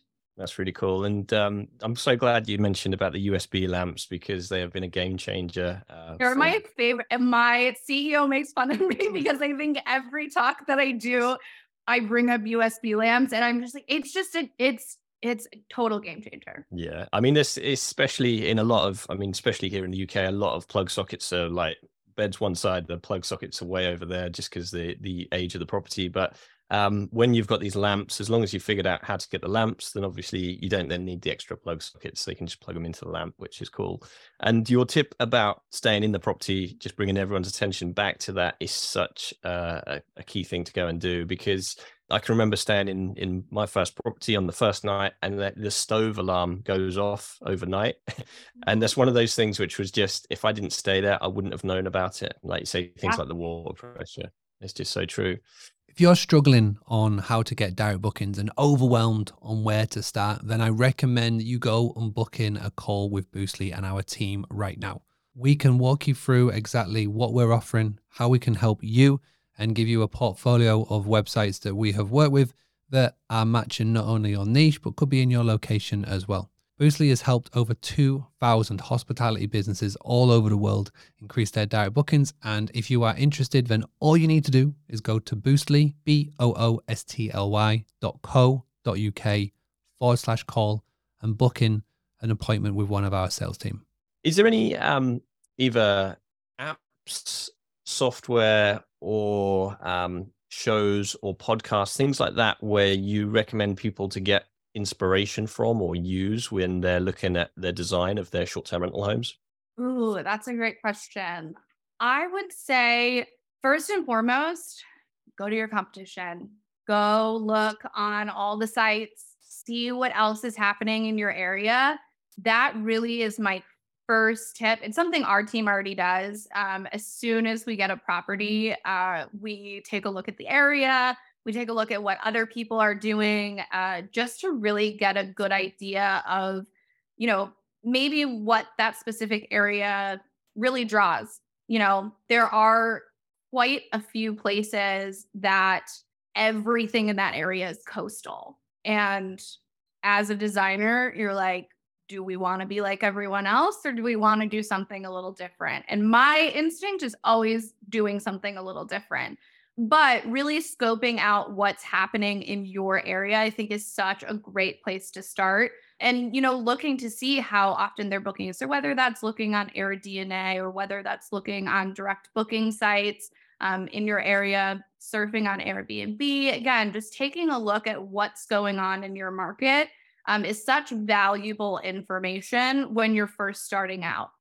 That's 0.42 0.58
really 0.58 0.72
cool. 0.72 1.06
And 1.06 1.32
um, 1.34 1.68
I'm 1.82 1.96
so 1.96 2.16
glad 2.16 2.50
you 2.50 2.58
mentioned 2.58 2.96
about 2.96 3.14
the 3.14 3.28
USB 3.28 3.70
lamps 3.70 4.08
because 4.08 4.50
they 4.50 4.60
have 4.60 4.74
been 4.74 4.82
a 4.82 4.88
game 4.88 5.16
changer. 5.16 5.84
Uh, 5.88 6.18
They're 6.18 6.32
for... 6.32 6.36
my 6.36 6.64
favorite. 6.76 7.06
And 7.12 7.30
my 7.30 7.76
CEO 7.88 8.28
makes 8.28 8.52
fun 8.52 8.72
of 8.72 8.80
me 8.82 9.10
because 9.14 9.40
I 9.40 9.54
think 9.54 9.78
every 9.86 10.32
talk 10.32 10.66
that 10.66 10.80
I 10.80 10.94
do, 10.94 11.38
I 11.86 12.00
bring 12.00 12.32
up 12.32 12.42
USB 12.42 12.96
lamps 12.96 13.34
and 13.34 13.46
I'm 13.46 13.62
just 13.62 13.76
like, 13.76 13.86
it's 13.88 14.12
just, 14.12 14.34
a, 14.34 14.50
it's 14.58 14.98
it's 15.22 15.48
a 15.54 15.62
total 15.72 16.00
game 16.00 16.24
changer. 16.24 16.66
Yeah. 16.72 17.06
I 17.14 17.20
mean, 17.20 17.36
this 17.36 17.58
especially 17.58 18.50
in 18.50 18.58
a 18.58 18.64
lot 18.64 18.88
of, 18.88 19.06
I 19.12 19.14
mean, 19.14 19.30
especially 19.30 19.70
here 19.70 19.86
in 19.86 19.92
the 19.92 20.04
UK, 20.04 20.16
a 20.28 20.32
lot 20.32 20.56
of 20.56 20.68
plug 20.68 20.90
sockets 20.90 21.32
are 21.32 21.50
like 21.50 21.78
beds 22.16 22.42
one 22.42 22.56
side, 22.56 22.88
the 22.88 22.98
plug 22.98 23.26
sockets 23.26 23.62
are 23.62 23.66
way 23.66 23.94
over 23.94 24.06
there 24.06 24.30
just 24.30 24.50
because 24.50 24.72
the 24.72 24.98
the 25.02 25.28
age 25.34 25.54
of 25.54 25.60
the 25.60 25.68
property. 25.68 26.08
But 26.08 26.36
um, 26.72 27.10
when 27.12 27.34
you've 27.34 27.48
got 27.48 27.60
these 27.60 27.76
lamps, 27.76 28.22
as 28.22 28.30
long 28.30 28.44
as 28.44 28.54
you 28.54 28.60
figured 28.60 28.88
out 28.88 29.04
how 29.04 29.18
to 29.18 29.30
get 29.30 29.42
the 29.42 29.50
lamps, 29.50 29.92
then 29.92 30.06
obviously 30.06 30.58
you 30.62 30.70
don't 30.70 30.88
then 30.88 31.04
need 31.04 31.22
the 31.22 31.30
extra 31.30 31.58
plug 31.58 31.84
sockets. 31.84 32.22
So 32.22 32.32
you 32.32 32.38
can 32.38 32.48
just 32.48 32.62
plug 32.62 32.76
them 32.76 32.86
into 32.86 33.04
the 33.04 33.12
lamp, 33.12 33.36
which 33.38 33.62
is 33.62 33.68
cool. 33.68 34.02
And 34.40 34.68
your 34.70 34.86
tip 34.86 35.14
about 35.20 35.64
staying 35.70 36.04
in 36.04 36.14
the 36.14 36.20
property, 36.20 36.78
just 36.80 36.96
bringing 36.96 37.18
everyone's 37.18 37.50
attention 37.50 37.92
back 37.92 38.20
to 38.20 38.32
that 38.34 38.56
is 38.62 38.72
such 38.72 39.34
uh, 39.44 39.82
a, 39.86 40.02
a 40.16 40.24
key 40.24 40.46
thing 40.46 40.64
to 40.64 40.72
go 40.72 40.88
and 40.88 41.00
do 41.00 41.26
because 41.26 41.76
I 42.10 42.20
can 42.20 42.34
remember 42.34 42.56
staying 42.56 42.88
in 42.88 43.16
in 43.16 43.44
my 43.52 43.66
first 43.66 43.96
property 43.96 44.36
on 44.36 44.48
the 44.48 44.54
first 44.54 44.84
night, 44.84 45.14
and 45.22 45.40
the, 45.40 45.54
the 45.56 45.72
stove 45.72 46.18
alarm 46.18 46.62
goes 46.64 46.98
off 46.98 47.38
overnight, 47.46 47.96
and 48.68 48.82
that's 48.82 48.98
one 48.98 49.08
of 49.08 49.14
those 49.14 49.36
things 49.36 49.60
which 49.60 49.78
was 49.78 49.92
just 49.92 50.28
if 50.30 50.46
I 50.46 50.52
didn't 50.52 50.74
stay 50.74 51.02
there, 51.02 51.22
I 51.24 51.28
wouldn't 51.28 51.54
have 51.54 51.64
known 51.64 51.88
about 51.88 52.22
it. 52.22 52.36
Like 52.44 52.62
you 52.62 52.66
say, 52.66 52.90
things 52.98 53.14
yeah. 53.14 53.20
like 53.20 53.28
the 53.30 53.36
water 53.36 53.94
pressure. 53.94 54.32
It's 54.60 54.74
just 54.74 54.92
so 54.92 55.06
true. 55.06 55.38
If 55.92 56.00
you're 56.00 56.16
struggling 56.16 56.78
on 56.88 57.18
how 57.18 57.44
to 57.44 57.54
get 57.54 57.76
direct 57.76 58.02
bookings 58.02 58.38
and 58.38 58.50
overwhelmed 58.58 59.34
on 59.42 59.66
where 59.66 59.86
to 59.88 60.02
start, 60.02 60.40
then 60.42 60.62
I 60.62 60.70
recommend 60.70 61.42
you 61.42 61.60
go 61.60 61.92
and 61.98 62.14
book 62.14 62.40
in 62.40 62.56
a 62.56 62.72
call 62.72 63.10
with 63.10 63.30
Boostly 63.30 63.76
and 63.76 63.86
our 63.86 64.02
team 64.02 64.46
right 64.50 64.80
now. 64.80 65.02
We 65.36 65.54
can 65.58 65.78
walk 65.78 66.08
you 66.08 66.16
through 66.16 66.52
exactly 66.52 67.08
what 67.08 67.34
we're 67.34 67.52
offering, 67.52 68.00
how 68.08 68.30
we 68.30 68.40
can 68.40 68.56
help 68.56 68.80
you, 68.82 69.20
and 69.58 69.76
give 69.76 69.90
you 69.90 70.02
a 70.02 70.08
portfolio 70.08 70.84
of 70.90 71.08
websites 71.08 71.60
that 71.64 71.76
we 71.76 71.92
have 71.92 72.10
worked 72.10 72.32
with 72.32 72.54
that 72.90 73.18
are 73.30 73.46
matching 73.46 73.92
not 73.92 74.06
only 74.06 74.32
your 74.32 74.46
niche, 74.46 74.82
but 74.82 74.96
could 74.96 75.10
be 75.10 75.22
in 75.22 75.30
your 75.30 75.44
location 75.44 76.06
as 76.06 76.26
well. 76.26 76.51
Boostly 76.82 77.10
has 77.10 77.22
helped 77.22 77.56
over 77.56 77.76
2,000 77.76 78.82
hospitality 78.82 79.46
businesses 79.46 79.96
all 79.98 80.32
over 80.32 80.50
the 80.50 80.58
world 80.58 80.92
increase 81.20 81.52
their 81.52 81.68
direct 81.68 81.94
bookings. 81.94 82.34
And 82.44 82.72
if 82.74 82.90
you 82.90 83.04
are 83.04 83.16
interested, 83.16 83.68
then 83.68 83.84
all 84.00 84.18
you 84.18 84.28
need 84.28 84.46
to 84.46 84.52
do 84.52 84.74
is 84.90 85.00
go 85.00 85.20
to 85.20 85.36
Boostly, 85.36 85.94
B 86.06 86.32
O 86.40 86.56
O 86.58 86.82
S 86.88 87.04
T 87.04 87.32
L 87.32 87.52
Y 87.52 87.86
dot 88.02 88.18
co 88.24 88.66
dot 88.84 88.98
UK 88.98 89.52
forward 90.00 90.18
slash 90.18 90.42
call 90.46 90.84
and 91.22 91.38
book 91.38 91.62
in 91.62 91.84
an 92.20 92.32
appointment 92.32 92.74
with 92.74 92.88
one 92.88 93.04
of 93.04 93.14
our 93.14 93.30
sales 93.30 93.60
team. 93.60 93.86
Is 94.24 94.36
there 94.36 94.48
any 94.48 94.76
um, 94.76 95.22
either 95.60 96.18
apps, 96.60 97.50
software, 97.86 98.84
or 99.00 99.78
um, 99.88 100.32
shows 100.50 101.16
or 101.22 101.36
podcasts, 101.36 101.96
things 101.96 102.20
like 102.20 102.34
that, 102.38 102.58
where 102.64 102.92
you 102.92 103.28
recommend 103.28 103.78
people 103.78 104.10
to 104.10 104.20
get 104.20 104.46
inspiration 104.76 105.48
from 105.48 105.82
or 105.82 105.96
use 105.96 106.52
when 106.52 106.82
they're 106.82 107.00
looking 107.00 107.36
at 107.36 107.52
the 107.58 107.72
design 107.72 108.18
of 108.18 108.32
their 108.32 108.46
short-term 108.46 108.84
rental 108.84 109.04
homes? 109.04 109.38
Ooh, 109.80 110.20
that's 110.24 110.48
a 110.48 110.54
great 110.54 110.82
question. 110.82 111.56
I 112.00 112.28
would 112.28 112.52
say 112.52 113.28
first 113.62 113.90
and 113.90 114.06
foremost, 114.06 114.84
go 115.38 115.50
to 115.50 115.56
your 115.56 115.68
competition. 115.68 116.50
Go 116.88 117.40
look 117.42 117.84
on 117.96 118.30
all 118.30 118.58
the 118.58 118.68
sites, 118.68 119.36
see 119.40 119.92
what 119.92 120.16
else 120.16 120.44
is 120.44 120.56
happening 120.56 121.06
in 121.06 121.18
your 121.18 121.32
area. 121.32 122.00
That 122.40 122.74
really 122.78 123.22
is 123.22 123.40
my 123.40 123.62
first 124.08 124.58
tip. 124.58 124.80
It's 124.82 124.96
something 124.96 125.24
our 125.24 125.44
team 125.44 125.68
already 125.68 125.96
does. 125.96 126.48
Um, 126.56 126.88
as 126.92 127.06
soon 127.06 127.46
as 127.46 127.66
we 127.66 127.76
get 127.76 127.92
a 127.92 127.98
property, 127.98 128.76
uh, 128.84 129.26
we 129.40 129.84
take 129.86 130.06
a 130.06 130.10
look 130.10 130.28
at 130.28 130.38
the 130.38 130.48
area, 130.48 131.18
we 131.46 131.54
take 131.54 131.70
a 131.70 131.74
look 131.74 131.92
at 131.92 132.04
what 132.04 132.20
other 132.24 132.46
people 132.46 132.80
are 132.80 132.96
doing 132.96 133.62
uh, 133.72 134.04
just 134.12 134.42
to 134.42 134.52
really 134.52 134.94
get 134.94 135.18
a 135.18 135.26
good 135.26 135.52
idea 135.52 136.24
of, 136.28 136.66
you 137.18 137.28
know, 137.28 137.52
maybe 137.84 138.26
what 138.26 138.68
that 138.78 138.96
specific 138.96 139.48
area 139.52 140.22
really 140.56 140.86
draws. 140.86 141.40
You 141.68 141.80
know, 141.80 142.14
there 142.30 142.46
are 142.46 143.04
quite 143.50 143.84
a 143.94 144.00
few 144.00 144.36
places 144.36 145.28
that 145.36 145.90
everything 146.36 147.10
in 147.10 147.16
that 147.16 147.36
area 147.36 147.70
is 147.70 147.80
coastal. 147.88 148.60
And 148.86 149.42
as 150.04 150.30
a 150.30 150.36
designer, 150.36 151.14
you're 151.16 151.34
like, 151.34 151.70
do 152.08 152.24
we 152.24 152.36
want 152.36 152.62
to 152.62 152.68
be 152.68 152.82
like 152.82 153.04
everyone 153.04 153.48
else 153.48 153.78
or 153.86 153.94
do 153.94 154.04
we 154.04 154.16
want 154.16 154.42
to 154.42 154.48
do 154.48 154.62
something 154.62 155.06
a 155.06 155.14
little 155.14 155.32
different? 155.32 155.86
And 155.88 156.10
my 156.10 156.52
instinct 156.54 157.04
is 157.04 157.16
always 157.24 157.74
doing 157.90 158.20
something 158.20 158.58
a 158.58 158.64
little 158.64 158.86
different 158.86 159.40
but 159.90 160.24
really 160.26 160.62
scoping 160.62 161.18
out 161.18 161.54
what's 161.54 161.82
happening 161.82 162.44
in 162.44 162.66
your 162.66 163.04
area 163.06 163.40
i 163.40 163.50
think 163.50 163.72
is 163.72 163.86
such 163.86 164.24
a 164.28 164.36
great 164.36 164.82
place 164.84 165.12
to 165.12 165.22
start. 165.24 165.72
And 166.00 166.36
you 166.36 166.42
know 166.42 166.56
looking 166.56 166.98
to 166.98 167.10
see 167.10 167.40
how 167.40 167.72
often 167.72 168.10
they're 168.10 168.20
booking 168.20 168.54
so 168.54 168.68
whether 168.68 168.96
that's 168.96 169.24
looking 169.24 169.54
on 169.54 169.70
AirDNA 169.70 170.56
or 170.58 170.72
whether 170.72 171.04
that's 171.04 171.32
looking 171.32 171.68
on 171.68 171.94
direct 171.94 172.30
booking 172.34 172.72
sites 172.72 173.30
um, 173.60 173.88
in 173.90 174.08
your 174.08 174.20
area 174.20 174.84
surfing 175.00 175.48
on 175.48 175.60
airbnb 175.60 176.58
again 176.58 176.92
just 176.92 177.14
taking 177.14 177.50
a 177.50 177.60
look 177.60 177.86
at 177.86 178.02
what's 178.02 178.48
going 178.48 178.80
on 178.80 179.04
in 179.04 179.16
your 179.16 179.32
market 179.32 179.90
um, 180.28 180.46
is 180.46 180.64
such 180.64 180.90
valuable 180.90 181.80
information 181.80 182.94
when 182.94 183.14
you're 183.14 183.28
first 183.28 183.66
starting 183.66 184.04
out. 184.04 184.32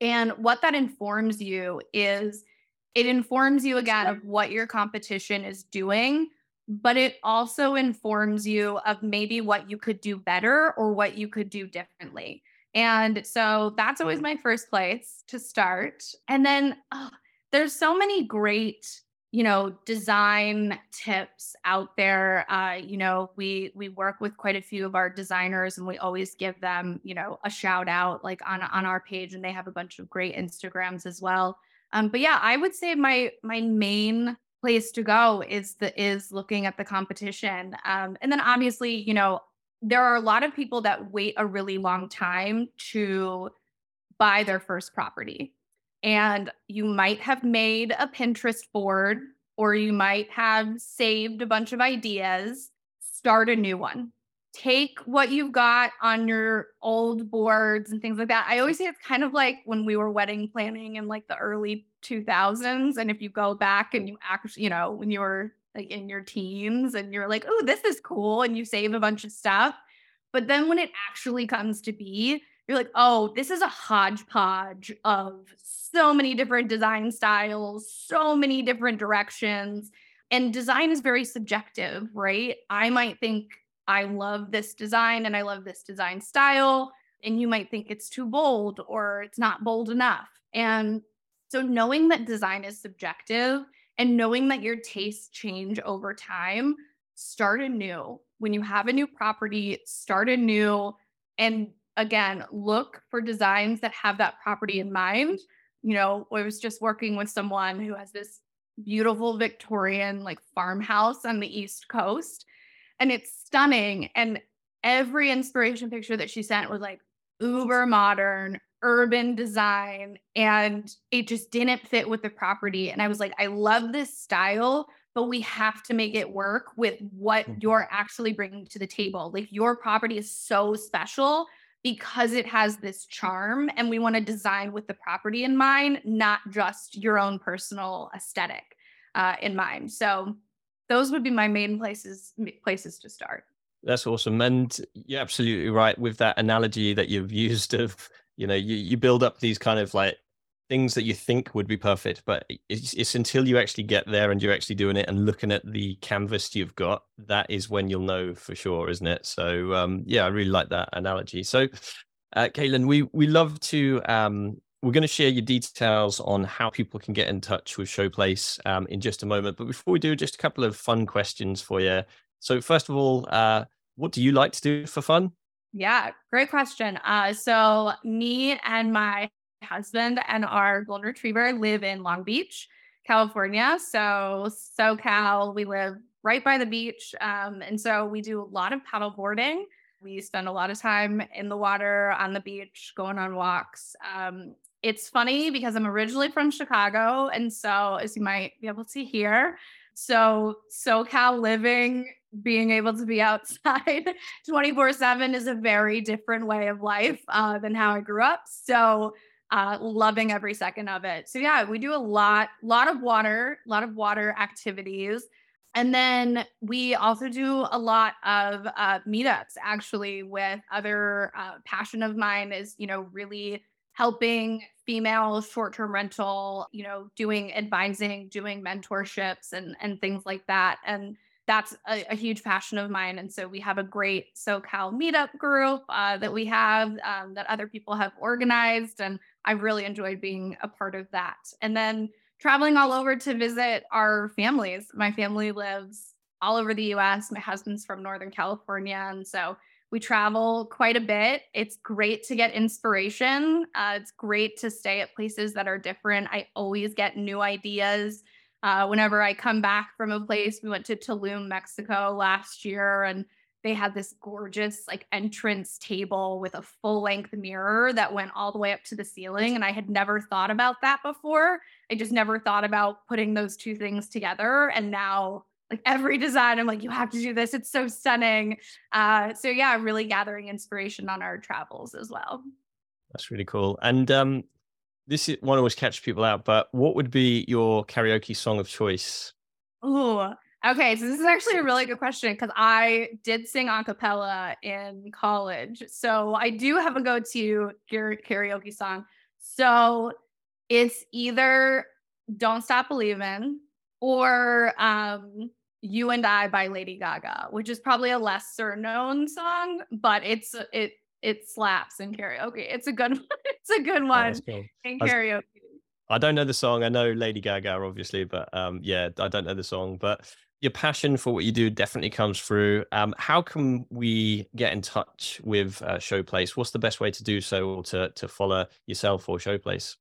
And 0.00 0.32
what 0.32 0.62
that 0.62 0.74
informs 0.74 1.40
you 1.40 1.80
is 1.92 2.44
it 2.94 3.06
informs 3.06 3.64
you 3.64 3.78
again 3.78 4.06
of 4.06 4.24
what 4.24 4.50
your 4.50 4.66
competition 4.66 5.44
is 5.44 5.64
doing, 5.64 6.28
but 6.68 6.96
it 6.96 7.16
also 7.22 7.74
informs 7.74 8.46
you 8.46 8.78
of 8.86 9.02
maybe 9.02 9.40
what 9.40 9.70
you 9.70 9.78
could 9.78 10.00
do 10.00 10.16
better 10.16 10.74
or 10.76 10.92
what 10.92 11.16
you 11.16 11.28
could 11.28 11.50
do 11.50 11.66
differently. 11.66 12.42
And 12.74 13.26
so 13.26 13.74
that's 13.76 14.00
always 14.00 14.20
my 14.20 14.36
first 14.42 14.70
place 14.70 15.24
to 15.28 15.38
start. 15.38 16.04
And 16.28 16.44
then 16.44 16.76
oh, 16.92 17.10
there's 17.50 17.74
so 17.74 17.96
many 17.96 18.24
great 18.24 18.86
you 19.32 19.42
know 19.42 19.74
design 19.86 20.78
tips 20.92 21.56
out 21.64 21.96
there 21.96 22.50
uh, 22.52 22.74
you 22.74 22.98
know 22.98 23.30
we 23.34 23.72
we 23.74 23.88
work 23.88 24.20
with 24.20 24.36
quite 24.36 24.56
a 24.56 24.62
few 24.62 24.84
of 24.84 24.94
our 24.94 25.08
designers 25.08 25.78
and 25.78 25.86
we 25.86 25.96
always 25.98 26.34
give 26.34 26.60
them 26.60 27.00
you 27.02 27.14
know 27.14 27.38
a 27.44 27.50
shout 27.50 27.88
out 27.88 28.22
like 28.22 28.40
on 28.46 28.60
on 28.62 28.84
our 28.84 29.00
page 29.00 29.34
and 29.34 29.42
they 29.42 29.50
have 29.50 29.66
a 29.66 29.72
bunch 29.72 29.98
of 29.98 30.10
great 30.10 30.36
instagrams 30.36 31.06
as 31.06 31.22
well 31.22 31.58
um, 31.92 32.08
but 32.08 32.20
yeah, 32.20 32.38
I 32.40 32.56
would 32.56 32.74
say 32.74 32.94
my 32.94 33.32
my 33.42 33.60
main 33.60 34.36
place 34.60 34.92
to 34.92 35.02
go 35.02 35.42
is 35.48 35.74
the 35.74 36.00
is 36.00 36.32
looking 36.32 36.66
at 36.66 36.76
the 36.76 36.84
competition. 36.84 37.76
Um, 37.84 38.16
and 38.20 38.30
then 38.30 38.40
obviously, 38.40 38.94
you 38.94 39.14
know, 39.14 39.40
there 39.82 40.02
are 40.02 40.16
a 40.16 40.20
lot 40.20 40.42
of 40.42 40.54
people 40.54 40.80
that 40.82 41.10
wait 41.10 41.34
a 41.36 41.46
really 41.46 41.78
long 41.78 42.08
time 42.08 42.68
to 42.92 43.50
buy 44.18 44.44
their 44.44 44.60
first 44.60 44.94
property. 44.94 45.54
And 46.02 46.50
you 46.68 46.84
might 46.84 47.20
have 47.20 47.44
made 47.44 47.92
a 47.98 48.08
Pinterest 48.08 48.62
board 48.72 49.20
or 49.56 49.74
you 49.74 49.92
might 49.92 50.30
have 50.30 50.80
saved 50.80 51.42
a 51.42 51.46
bunch 51.46 51.72
of 51.72 51.80
ideas, 51.80 52.70
start 53.00 53.48
a 53.48 53.56
new 53.56 53.76
one 53.76 54.12
take 54.52 54.98
what 55.06 55.30
you've 55.30 55.52
got 55.52 55.92
on 56.02 56.28
your 56.28 56.68
old 56.82 57.30
boards 57.30 57.90
and 57.90 58.02
things 58.02 58.18
like 58.18 58.28
that. 58.28 58.46
I 58.48 58.58
always 58.58 58.78
say 58.78 58.84
it's 58.84 59.00
kind 59.00 59.24
of 59.24 59.32
like 59.32 59.56
when 59.64 59.86
we 59.86 59.96
were 59.96 60.10
wedding 60.10 60.48
planning 60.48 60.96
in 60.96 61.08
like 61.08 61.26
the 61.26 61.36
early 61.36 61.86
2000s. 62.02 62.98
And 62.98 63.10
if 63.10 63.22
you 63.22 63.30
go 63.30 63.54
back 63.54 63.94
and 63.94 64.08
you 64.08 64.18
actually, 64.22 64.64
you 64.64 64.70
know, 64.70 64.92
when 64.92 65.10
you 65.10 65.20
were 65.20 65.54
like 65.74 65.90
in 65.90 66.08
your 66.08 66.20
teens 66.20 66.94
and 66.94 67.14
you're 67.14 67.28
like, 67.28 67.46
oh, 67.48 67.62
this 67.64 67.82
is 67.84 68.00
cool. 68.00 68.42
And 68.42 68.56
you 68.56 68.64
save 68.64 68.92
a 68.92 69.00
bunch 69.00 69.24
of 69.24 69.32
stuff. 69.32 69.74
But 70.32 70.48
then 70.48 70.68
when 70.68 70.78
it 70.78 70.90
actually 71.08 71.46
comes 71.46 71.80
to 71.82 71.92
be, 71.92 72.42
you're 72.68 72.76
like, 72.76 72.90
oh, 72.94 73.32
this 73.34 73.50
is 73.50 73.62
a 73.62 73.68
hodgepodge 73.68 74.92
of 75.04 75.46
so 75.56 76.12
many 76.12 76.34
different 76.34 76.68
design 76.68 77.10
styles, 77.10 77.90
so 77.90 78.34
many 78.36 78.62
different 78.62 78.98
directions. 78.98 79.90
And 80.30 80.52
design 80.52 80.90
is 80.90 81.00
very 81.00 81.24
subjective, 81.24 82.08
right? 82.14 82.56
I 82.70 82.88
might 82.90 83.18
think 83.20 83.50
I 83.88 84.04
love 84.04 84.50
this 84.50 84.74
design 84.74 85.26
and 85.26 85.36
I 85.36 85.42
love 85.42 85.64
this 85.64 85.82
design 85.82 86.20
style. 86.20 86.92
And 87.24 87.40
you 87.40 87.48
might 87.48 87.70
think 87.70 87.86
it's 87.88 88.08
too 88.08 88.26
bold 88.26 88.80
or 88.86 89.22
it's 89.22 89.38
not 89.38 89.64
bold 89.64 89.90
enough. 89.90 90.28
And 90.54 91.02
so, 91.48 91.62
knowing 91.62 92.08
that 92.08 92.24
design 92.24 92.64
is 92.64 92.80
subjective 92.80 93.62
and 93.98 94.16
knowing 94.16 94.48
that 94.48 94.62
your 94.62 94.76
tastes 94.76 95.28
change 95.28 95.78
over 95.80 96.14
time, 96.14 96.76
start 97.14 97.60
anew. 97.60 98.18
When 98.38 98.52
you 98.52 98.62
have 98.62 98.88
a 98.88 98.92
new 98.92 99.06
property, 99.06 99.78
start 99.84 100.28
anew. 100.28 100.94
And 101.38 101.68
again, 101.96 102.44
look 102.50 103.02
for 103.10 103.20
designs 103.20 103.80
that 103.80 103.92
have 103.92 104.18
that 104.18 104.40
property 104.42 104.80
in 104.80 104.92
mind. 104.92 105.38
You 105.82 105.94
know, 105.94 106.26
I 106.32 106.42
was 106.42 106.58
just 106.58 106.80
working 106.80 107.16
with 107.16 107.28
someone 107.28 107.78
who 107.78 107.94
has 107.94 108.12
this 108.12 108.40
beautiful 108.82 109.36
Victorian 109.36 110.24
like 110.24 110.40
farmhouse 110.54 111.24
on 111.24 111.38
the 111.38 111.60
East 111.60 111.88
Coast 111.88 112.46
and 113.02 113.10
it's 113.10 113.32
stunning. 113.44 114.10
And 114.14 114.40
every 114.84 115.32
inspiration 115.32 115.90
picture 115.90 116.16
that 116.16 116.30
she 116.30 116.44
sent 116.44 116.70
was 116.70 116.80
like 116.80 117.00
uber 117.40 117.84
modern, 117.84 118.60
urban 118.80 119.34
design, 119.34 120.18
and 120.36 120.88
it 121.10 121.26
just 121.26 121.50
didn't 121.50 121.86
fit 121.88 122.08
with 122.08 122.22
the 122.22 122.30
property. 122.30 122.92
And 122.92 123.02
I 123.02 123.08
was 123.08 123.18
like, 123.18 123.34
I 123.40 123.46
love 123.46 123.92
this 123.92 124.16
style, 124.16 124.86
but 125.16 125.24
we 125.24 125.40
have 125.40 125.82
to 125.82 125.94
make 125.94 126.14
it 126.14 126.32
work 126.32 126.66
with 126.76 127.00
what 127.10 127.44
mm-hmm. 127.46 127.58
you're 127.60 127.88
actually 127.90 128.34
bringing 128.34 128.66
to 128.66 128.78
the 128.78 128.86
table. 128.86 129.32
Like 129.34 129.48
your 129.50 129.76
property 129.76 130.16
is 130.16 130.30
so 130.30 130.76
special 130.76 131.48
because 131.82 132.32
it 132.34 132.46
has 132.46 132.76
this 132.76 133.04
charm 133.06 133.68
and 133.76 133.90
we 133.90 133.98
want 133.98 134.14
to 134.14 134.20
design 134.20 134.72
with 134.72 134.86
the 134.86 134.94
property 134.94 135.42
in 135.42 135.56
mind 135.56 136.00
not 136.04 136.38
just 136.50 136.96
your 136.96 137.18
own 137.18 137.40
personal 137.40 138.08
aesthetic 138.14 138.76
uh, 139.16 139.34
in 139.42 139.56
mind 139.56 139.90
so 139.90 140.36
those 140.92 141.10
would 141.10 141.24
be 141.24 141.30
my 141.30 141.48
main 141.48 141.78
places 141.78 142.34
places 142.62 142.98
to 142.98 143.08
start. 143.08 143.44
That's 143.82 144.06
awesome. 144.06 144.40
And 144.42 144.78
you're 144.92 145.22
absolutely 145.22 145.70
right 145.70 145.98
with 145.98 146.18
that 146.18 146.38
analogy 146.38 146.92
that 146.92 147.08
you've 147.08 147.32
used 147.32 147.72
of, 147.74 147.96
you 148.36 148.46
know, 148.46 148.54
you, 148.54 148.76
you 148.76 148.96
build 148.98 149.22
up 149.22 149.40
these 149.40 149.58
kind 149.58 149.80
of 149.80 149.94
like 149.94 150.18
things 150.68 150.94
that 150.94 151.04
you 151.04 151.14
think 151.14 151.54
would 151.54 151.66
be 151.66 151.78
perfect, 151.78 152.22
but 152.26 152.44
it's, 152.68 152.92
it's 152.92 153.14
until 153.14 153.48
you 153.48 153.58
actually 153.58 153.84
get 153.84 154.06
there 154.06 154.30
and 154.30 154.42
you're 154.42 154.52
actually 154.52 154.76
doing 154.76 154.96
it 154.96 155.08
and 155.08 155.26
looking 155.26 155.50
at 155.50 155.64
the 155.72 155.96
canvas 155.96 156.54
you've 156.54 156.76
got, 156.76 157.04
that 157.26 157.46
is 157.48 157.70
when 157.70 157.88
you'll 157.88 158.02
know 158.02 158.34
for 158.34 158.54
sure, 158.54 158.90
isn't 158.90 159.06
it? 159.06 159.24
So 159.24 159.72
um, 159.72 160.02
yeah, 160.06 160.24
I 160.24 160.28
really 160.28 160.50
like 160.50 160.68
that 160.68 160.90
analogy. 160.92 161.42
So 161.42 161.68
uh, 162.36 162.48
Caitlin, 162.54 162.86
we 162.86 163.02
we 163.12 163.26
love 163.26 163.58
to 163.60 164.00
um, 164.04 164.60
we're 164.82 164.92
going 164.92 165.02
to 165.02 165.08
share 165.08 165.28
your 165.28 165.42
details 165.42 166.18
on 166.20 166.42
how 166.42 166.68
people 166.68 166.98
can 166.98 167.14
get 167.14 167.28
in 167.28 167.40
touch 167.40 167.78
with 167.78 167.88
Showplace 167.88 168.58
um, 168.66 168.86
in 168.88 169.00
just 169.00 169.22
a 169.22 169.26
moment. 169.26 169.56
But 169.56 169.68
before 169.68 169.92
we 169.92 170.00
do, 170.00 170.16
just 170.16 170.34
a 170.34 170.38
couple 170.38 170.64
of 170.64 170.76
fun 170.76 171.06
questions 171.06 171.62
for 171.62 171.80
you. 171.80 172.02
So 172.40 172.60
first 172.60 172.88
of 172.88 172.96
all, 172.96 173.26
uh, 173.30 173.64
what 173.94 174.10
do 174.10 174.20
you 174.20 174.32
like 174.32 174.50
to 174.52 174.60
do 174.60 174.86
for 174.86 175.00
fun? 175.00 175.30
Yeah, 175.72 176.10
great 176.30 176.50
question. 176.50 176.98
Uh, 177.04 177.32
so 177.32 177.92
me 178.02 178.58
and 178.64 178.92
my 178.92 179.30
husband 179.62 180.20
and 180.26 180.44
our 180.44 180.82
golden 180.82 181.06
retriever 181.06 181.52
live 181.52 181.84
in 181.84 182.02
Long 182.02 182.24
Beach, 182.24 182.68
California. 183.06 183.78
So 183.78 184.48
SoCal, 184.78 185.54
we 185.54 185.64
live 185.64 185.94
right 186.24 186.42
by 186.42 186.58
the 186.58 186.66
beach, 186.66 187.14
um, 187.20 187.62
and 187.62 187.80
so 187.80 188.06
we 188.06 188.20
do 188.20 188.42
a 188.42 188.44
lot 188.44 188.72
of 188.72 188.84
paddle 188.84 189.10
boarding. 189.10 189.66
We 190.00 190.20
spend 190.20 190.48
a 190.48 190.52
lot 190.52 190.70
of 190.70 190.80
time 190.80 191.22
in 191.34 191.48
the 191.48 191.56
water 191.56 192.10
on 192.18 192.32
the 192.32 192.40
beach, 192.40 192.92
going 192.96 193.18
on 193.18 193.36
walks. 193.36 193.94
Um, 194.14 194.56
it's 194.82 195.08
funny 195.08 195.50
because 195.50 195.76
I'm 195.76 195.86
originally 195.86 196.30
from 196.30 196.50
Chicago. 196.50 197.28
And 197.28 197.52
so, 197.52 197.96
as 197.96 198.16
you 198.16 198.22
might 198.22 198.60
be 198.60 198.68
able 198.68 198.84
to 198.86 199.04
hear, 199.04 199.58
so 199.94 200.56
SoCal 200.70 201.40
living, 201.40 202.12
being 202.42 202.70
able 202.70 202.96
to 202.96 203.06
be 203.06 203.20
outside 203.20 204.10
24 204.48 204.92
7 204.92 205.34
is 205.34 205.46
a 205.46 205.54
very 205.54 206.00
different 206.00 206.46
way 206.46 206.68
of 206.68 206.80
life 206.80 207.20
uh, 207.28 207.58
than 207.58 207.74
how 207.74 207.94
I 207.94 208.00
grew 208.00 208.22
up. 208.22 208.42
So, 208.46 209.14
uh, 209.50 209.76
loving 209.80 210.32
every 210.32 210.54
second 210.54 210.88
of 210.88 211.04
it. 211.04 211.28
So, 211.28 211.38
yeah, 211.38 211.64
we 211.64 211.78
do 211.78 211.94
a 211.94 211.96
lot, 211.96 212.48
lot 212.62 212.88
of 212.88 213.02
water, 213.02 213.58
a 213.66 213.70
lot 213.70 213.82
of 213.82 213.94
water 213.94 214.34
activities. 214.38 215.24
And 215.74 215.94
then 215.94 216.44
we 216.60 216.94
also 216.94 217.28
do 217.28 217.66
a 217.70 217.78
lot 217.78 218.14
of 218.24 218.66
uh, 218.76 218.98
meetups 219.08 219.54
actually 219.62 220.22
with 220.22 220.60
other 220.70 221.32
uh, 221.36 221.54
passion 221.64 222.02
of 222.02 222.16
mine 222.16 222.52
is, 222.52 222.74
you 222.78 222.86
know, 222.86 223.08
really 223.12 223.62
helping 223.92 224.62
female 224.84 225.40
short-term 225.40 225.92
rental, 225.92 226.66
you 226.72 226.82
know, 226.82 227.08
doing 227.16 227.52
advising, 227.54 228.28
doing 228.28 228.62
mentorships 228.62 229.52
and 229.52 229.76
and 229.80 230.00
things 230.00 230.24
like 230.26 230.46
that. 230.46 230.78
And 230.84 231.16
that's 231.46 231.76
a, 231.88 232.04
a 232.10 232.14
huge 232.14 232.42
passion 232.42 232.78
of 232.78 232.90
mine. 232.90 233.18
And 233.18 233.32
so 233.32 233.48
we 233.48 233.60
have 233.60 233.78
a 233.78 233.82
great 233.82 234.34
SoCal 234.34 234.92
meetup 234.92 235.36
group 235.38 235.82
uh, 235.88 236.16
that 236.18 236.32
we 236.32 236.44
have 236.46 236.92
um, 237.04 237.34
that 237.34 237.46
other 237.48 237.66
people 237.66 237.94
have 237.94 238.12
organized. 238.20 239.00
And 239.00 239.18
I've 239.44 239.62
really 239.62 239.84
enjoyed 239.84 240.20
being 240.20 240.56
a 240.62 240.68
part 240.68 240.94
of 240.94 241.10
that. 241.10 241.38
And 241.60 241.76
then 241.76 242.10
traveling 242.38 242.76
all 242.76 242.92
over 242.92 243.16
to 243.16 243.34
visit 243.34 243.84
our 243.90 244.30
families. 244.30 244.88
My 244.94 245.12
family 245.12 245.52
lives 245.52 246.14
all 246.40 246.56
over 246.56 246.74
the 246.74 246.94
US. 246.94 247.30
My 247.30 247.40
husband's 247.40 247.84
from 247.84 248.02
Northern 248.02 248.30
California. 248.30 249.08
And 249.10 249.26
so 249.26 249.56
we 249.92 250.00
travel 250.00 250.64
quite 250.72 250.96
a 250.96 251.00
bit. 251.00 251.42
It's 251.52 251.76
great 251.76 252.24
to 252.24 252.34
get 252.34 252.52
inspiration. 252.54 253.66
Uh, 253.74 253.98
it's 254.00 254.10
great 254.10 254.56
to 254.60 254.70
stay 254.70 255.02
at 255.02 255.14
places 255.14 255.52
that 255.52 255.68
are 255.68 255.78
different. 255.78 256.28
I 256.32 256.48
always 256.56 256.94
get 256.94 257.18
new 257.18 257.42
ideas. 257.42 258.24
Uh, 258.62 258.86
whenever 258.86 259.20
I 259.20 259.34
come 259.34 259.60
back 259.60 259.90
from 259.98 260.10
a 260.10 260.20
place, 260.20 260.60
we 260.62 260.70
went 260.70 260.86
to 260.86 260.96
Tulum, 260.96 261.46
Mexico 261.46 262.14
last 262.16 262.64
year, 262.64 263.02
and 263.02 263.26
they 263.62 263.74
had 263.74 263.92
this 263.92 264.14
gorgeous 264.20 264.88
like 264.88 265.06
entrance 265.12 265.76
table 265.78 266.40
with 266.40 266.54
a 266.54 266.62
full 266.62 267.02
length 267.02 267.34
mirror 267.34 267.92
that 267.92 268.14
went 268.14 268.30
all 268.34 268.50
the 268.50 268.58
way 268.58 268.72
up 268.72 268.82
to 268.84 268.96
the 268.96 269.04
ceiling. 269.04 269.54
And 269.54 269.64
I 269.64 269.72
had 269.72 269.90
never 269.90 270.20
thought 270.20 270.50
about 270.50 270.76
that 270.80 271.00
before. 271.04 271.60
I 271.90 271.96
just 271.96 272.12
never 272.12 272.40
thought 272.40 272.64
about 272.64 273.06
putting 273.06 273.34
those 273.34 273.56
two 273.56 273.76
things 273.76 274.08
together. 274.08 274.70
And 274.74 274.90
now 274.90 275.44
like 275.72 275.80
every 275.86 276.18
design 276.18 276.58
i'm 276.58 276.66
like 276.66 276.82
you 276.82 276.90
have 276.90 277.10
to 277.10 277.18
do 277.18 277.32
this 277.32 277.54
it's 277.54 277.70
so 277.70 277.88
stunning. 277.88 278.58
Uh 278.92 279.34
so 279.34 279.48
yeah 279.48 279.76
really 279.76 280.04
gathering 280.04 280.48
inspiration 280.48 281.08
on 281.08 281.22
our 281.22 281.38
travels 281.38 281.94
as 281.94 282.10
well. 282.10 282.42
That's 283.12 283.30
really 283.30 283.44
cool 283.44 283.78
and 283.82 284.10
um 284.10 284.44
this 285.06 285.28
is 285.28 285.36
one 285.40 285.58
always 285.58 285.74
catch 285.74 286.02
people 286.02 286.24
out 286.24 286.44
but 286.44 286.68
what 286.72 286.94
would 286.94 287.10
be 287.10 287.44
your 287.48 287.84
karaoke 287.86 288.36
song 288.36 288.60
of 288.60 288.68
choice? 288.68 289.32
Oh 289.82 290.34
okay 290.64 290.94
so 290.96 291.06
this 291.06 291.18
is 291.18 291.26
actually 291.26 291.56
a 291.56 291.62
really 291.64 291.86
good 291.86 291.98
question 291.98 292.32
because 292.32 292.50
i 292.54 293.08
did 293.24 293.48
sing 293.48 293.68
a 293.68 293.82
cappella 293.82 294.54
in 294.62 295.10
college 295.10 295.82
so 295.88 296.34
i 296.34 296.50
do 296.50 296.76
have 296.76 296.94
a 296.94 297.02
go-to 297.02 297.72
karaoke 297.90 298.72
song. 298.72 299.04
So 299.40 300.12
it's 300.68 301.04
either 301.12 301.86
don't 302.36 302.62
stop 302.62 302.88
believing 302.88 303.58
or 304.00 304.72
um 304.78 305.50
you 305.82 306.10
and 306.10 306.24
I 306.24 306.48
by 306.48 306.68
Lady 306.68 306.96
Gaga, 306.96 307.48
which 307.50 307.68
is 307.68 307.80
probably 307.80 308.12
a 308.12 308.18
lesser 308.18 308.76
known 308.76 309.28
song, 309.28 309.82
but 309.90 310.24
it's 310.24 310.54
it 310.72 310.92
it 311.20 311.48
slaps 311.48 312.00
in 312.00 312.14
karaoke. 312.14 312.66
It's 312.68 312.86
a 312.86 312.92
good 312.92 313.12
one. 313.12 313.26
It's 313.62 313.70
a 313.70 313.82
good 313.82 314.02
one 314.02 314.40
cool. 314.40 314.64
in 314.82 314.98
karaoke. 314.98 315.42
I 316.08 316.18
don't 316.18 316.34
know 316.34 316.44
the 316.44 316.52
song. 316.52 316.82
I 316.82 316.88
know 316.88 317.12
Lady 317.12 317.40
Gaga, 317.40 317.70
obviously, 317.70 318.24
but 318.24 318.52
um, 318.52 318.80
yeah, 318.82 319.08
I 319.18 319.28
don't 319.28 319.44
know 319.46 319.54
the 319.54 319.62
song. 319.62 319.98
But 319.98 320.34
your 320.60 320.72
passion 320.72 321.16
for 321.16 321.32
what 321.32 321.44
you 321.44 321.52
do 321.52 321.70
definitely 321.70 322.10
comes 322.10 322.40
through. 322.40 322.84
Um, 322.90 323.14
how 323.18 323.40
can 323.40 323.86
we 323.90 324.48
get 324.56 324.72
in 324.72 324.82
touch 324.82 325.40
with 325.44 325.80
uh, 325.82 325.98
Showplace? 325.98 326.56
What's 326.56 326.72
the 326.72 326.80
best 326.80 327.00
way 327.00 327.12
to 327.12 327.22
do 327.22 327.40
so, 327.40 327.68
or 327.68 327.82
to 327.84 328.10
to 328.10 328.26
follow 328.26 328.66
yourself 328.86 329.28
or 329.28 329.38
Showplace? 329.38 329.96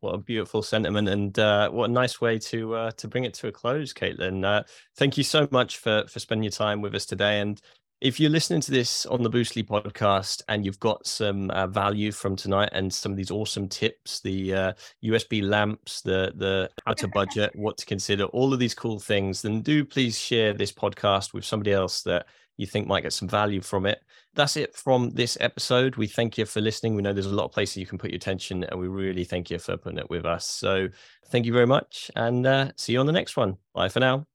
What 0.00 0.14
a 0.14 0.18
beautiful 0.18 0.62
sentiment, 0.62 1.08
and 1.08 1.36
uh, 1.38 1.70
what 1.70 1.90
a 1.90 1.92
nice 1.92 2.20
way 2.20 2.38
to 2.38 2.74
uh, 2.74 2.90
to 2.92 3.08
bring 3.08 3.24
it 3.24 3.34
to 3.34 3.48
a 3.48 3.52
close, 3.52 3.92
Caitlin. 3.92 4.44
Uh, 4.44 4.62
thank 4.96 5.18
you 5.18 5.24
so 5.24 5.48
much 5.50 5.78
for 5.78 6.04
for 6.08 6.20
spending 6.20 6.44
your 6.44 6.52
time 6.52 6.80
with 6.80 6.94
us 6.94 7.04
today. 7.04 7.40
And 7.40 7.60
if 8.00 8.20
you're 8.20 8.30
listening 8.30 8.60
to 8.60 8.70
this 8.70 9.06
on 9.06 9.24
the 9.24 9.30
Boostly 9.30 9.66
podcast 9.66 10.42
and 10.48 10.64
you've 10.64 10.78
got 10.78 11.04
some 11.04 11.50
uh, 11.50 11.66
value 11.66 12.12
from 12.12 12.36
tonight 12.36 12.68
and 12.70 12.94
some 12.94 13.10
of 13.10 13.16
these 13.16 13.32
awesome 13.32 13.68
tips, 13.68 14.20
the 14.20 14.54
uh, 14.54 14.72
USB 15.04 15.42
lamps, 15.42 16.00
the 16.02 16.32
the 16.36 16.70
how 16.86 16.92
to 16.92 17.08
budget, 17.08 17.50
what 17.56 17.76
to 17.78 17.86
consider, 17.86 18.24
all 18.26 18.52
of 18.52 18.60
these 18.60 18.74
cool 18.74 19.00
things, 19.00 19.42
then 19.42 19.62
do 19.62 19.84
please 19.84 20.16
share 20.16 20.52
this 20.54 20.70
podcast 20.70 21.34
with 21.34 21.44
somebody 21.44 21.72
else 21.72 22.02
that 22.02 22.26
you 22.56 22.66
think 22.66 22.86
might 22.86 23.02
get 23.02 23.12
some 23.12 23.28
value 23.28 23.60
from 23.60 23.84
it. 23.84 24.00
That's 24.38 24.56
it 24.56 24.76
from 24.76 25.10
this 25.10 25.36
episode. 25.40 25.96
We 25.96 26.06
thank 26.06 26.38
you 26.38 26.46
for 26.46 26.60
listening. 26.60 26.94
We 26.94 27.02
know 27.02 27.12
there's 27.12 27.26
a 27.26 27.34
lot 27.34 27.46
of 27.46 27.50
places 27.50 27.78
you 27.78 27.86
can 27.86 27.98
put 27.98 28.10
your 28.10 28.18
attention, 28.18 28.62
and 28.62 28.78
we 28.78 28.86
really 28.86 29.24
thank 29.24 29.50
you 29.50 29.58
for 29.58 29.76
putting 29.76 29.98
it 29.98 30.08
with 30.10 30.24
us. 30.24 30.46
So 30.46 30.90
thank 31.26 31.44
you 31.44 31.52
very 31.52 31.66
much, 31.66 32.08
and 32.14 32.46
uh, 32.46 32.70
see 32.76 32.92
you 32.92 33.00
on 33.00 33.06
the 33.06 33.12
next 33.12 33.36
one. 33.36 33.56
Bye 33.74 33.88
for 33.88 33.98
now. 33.98 34.28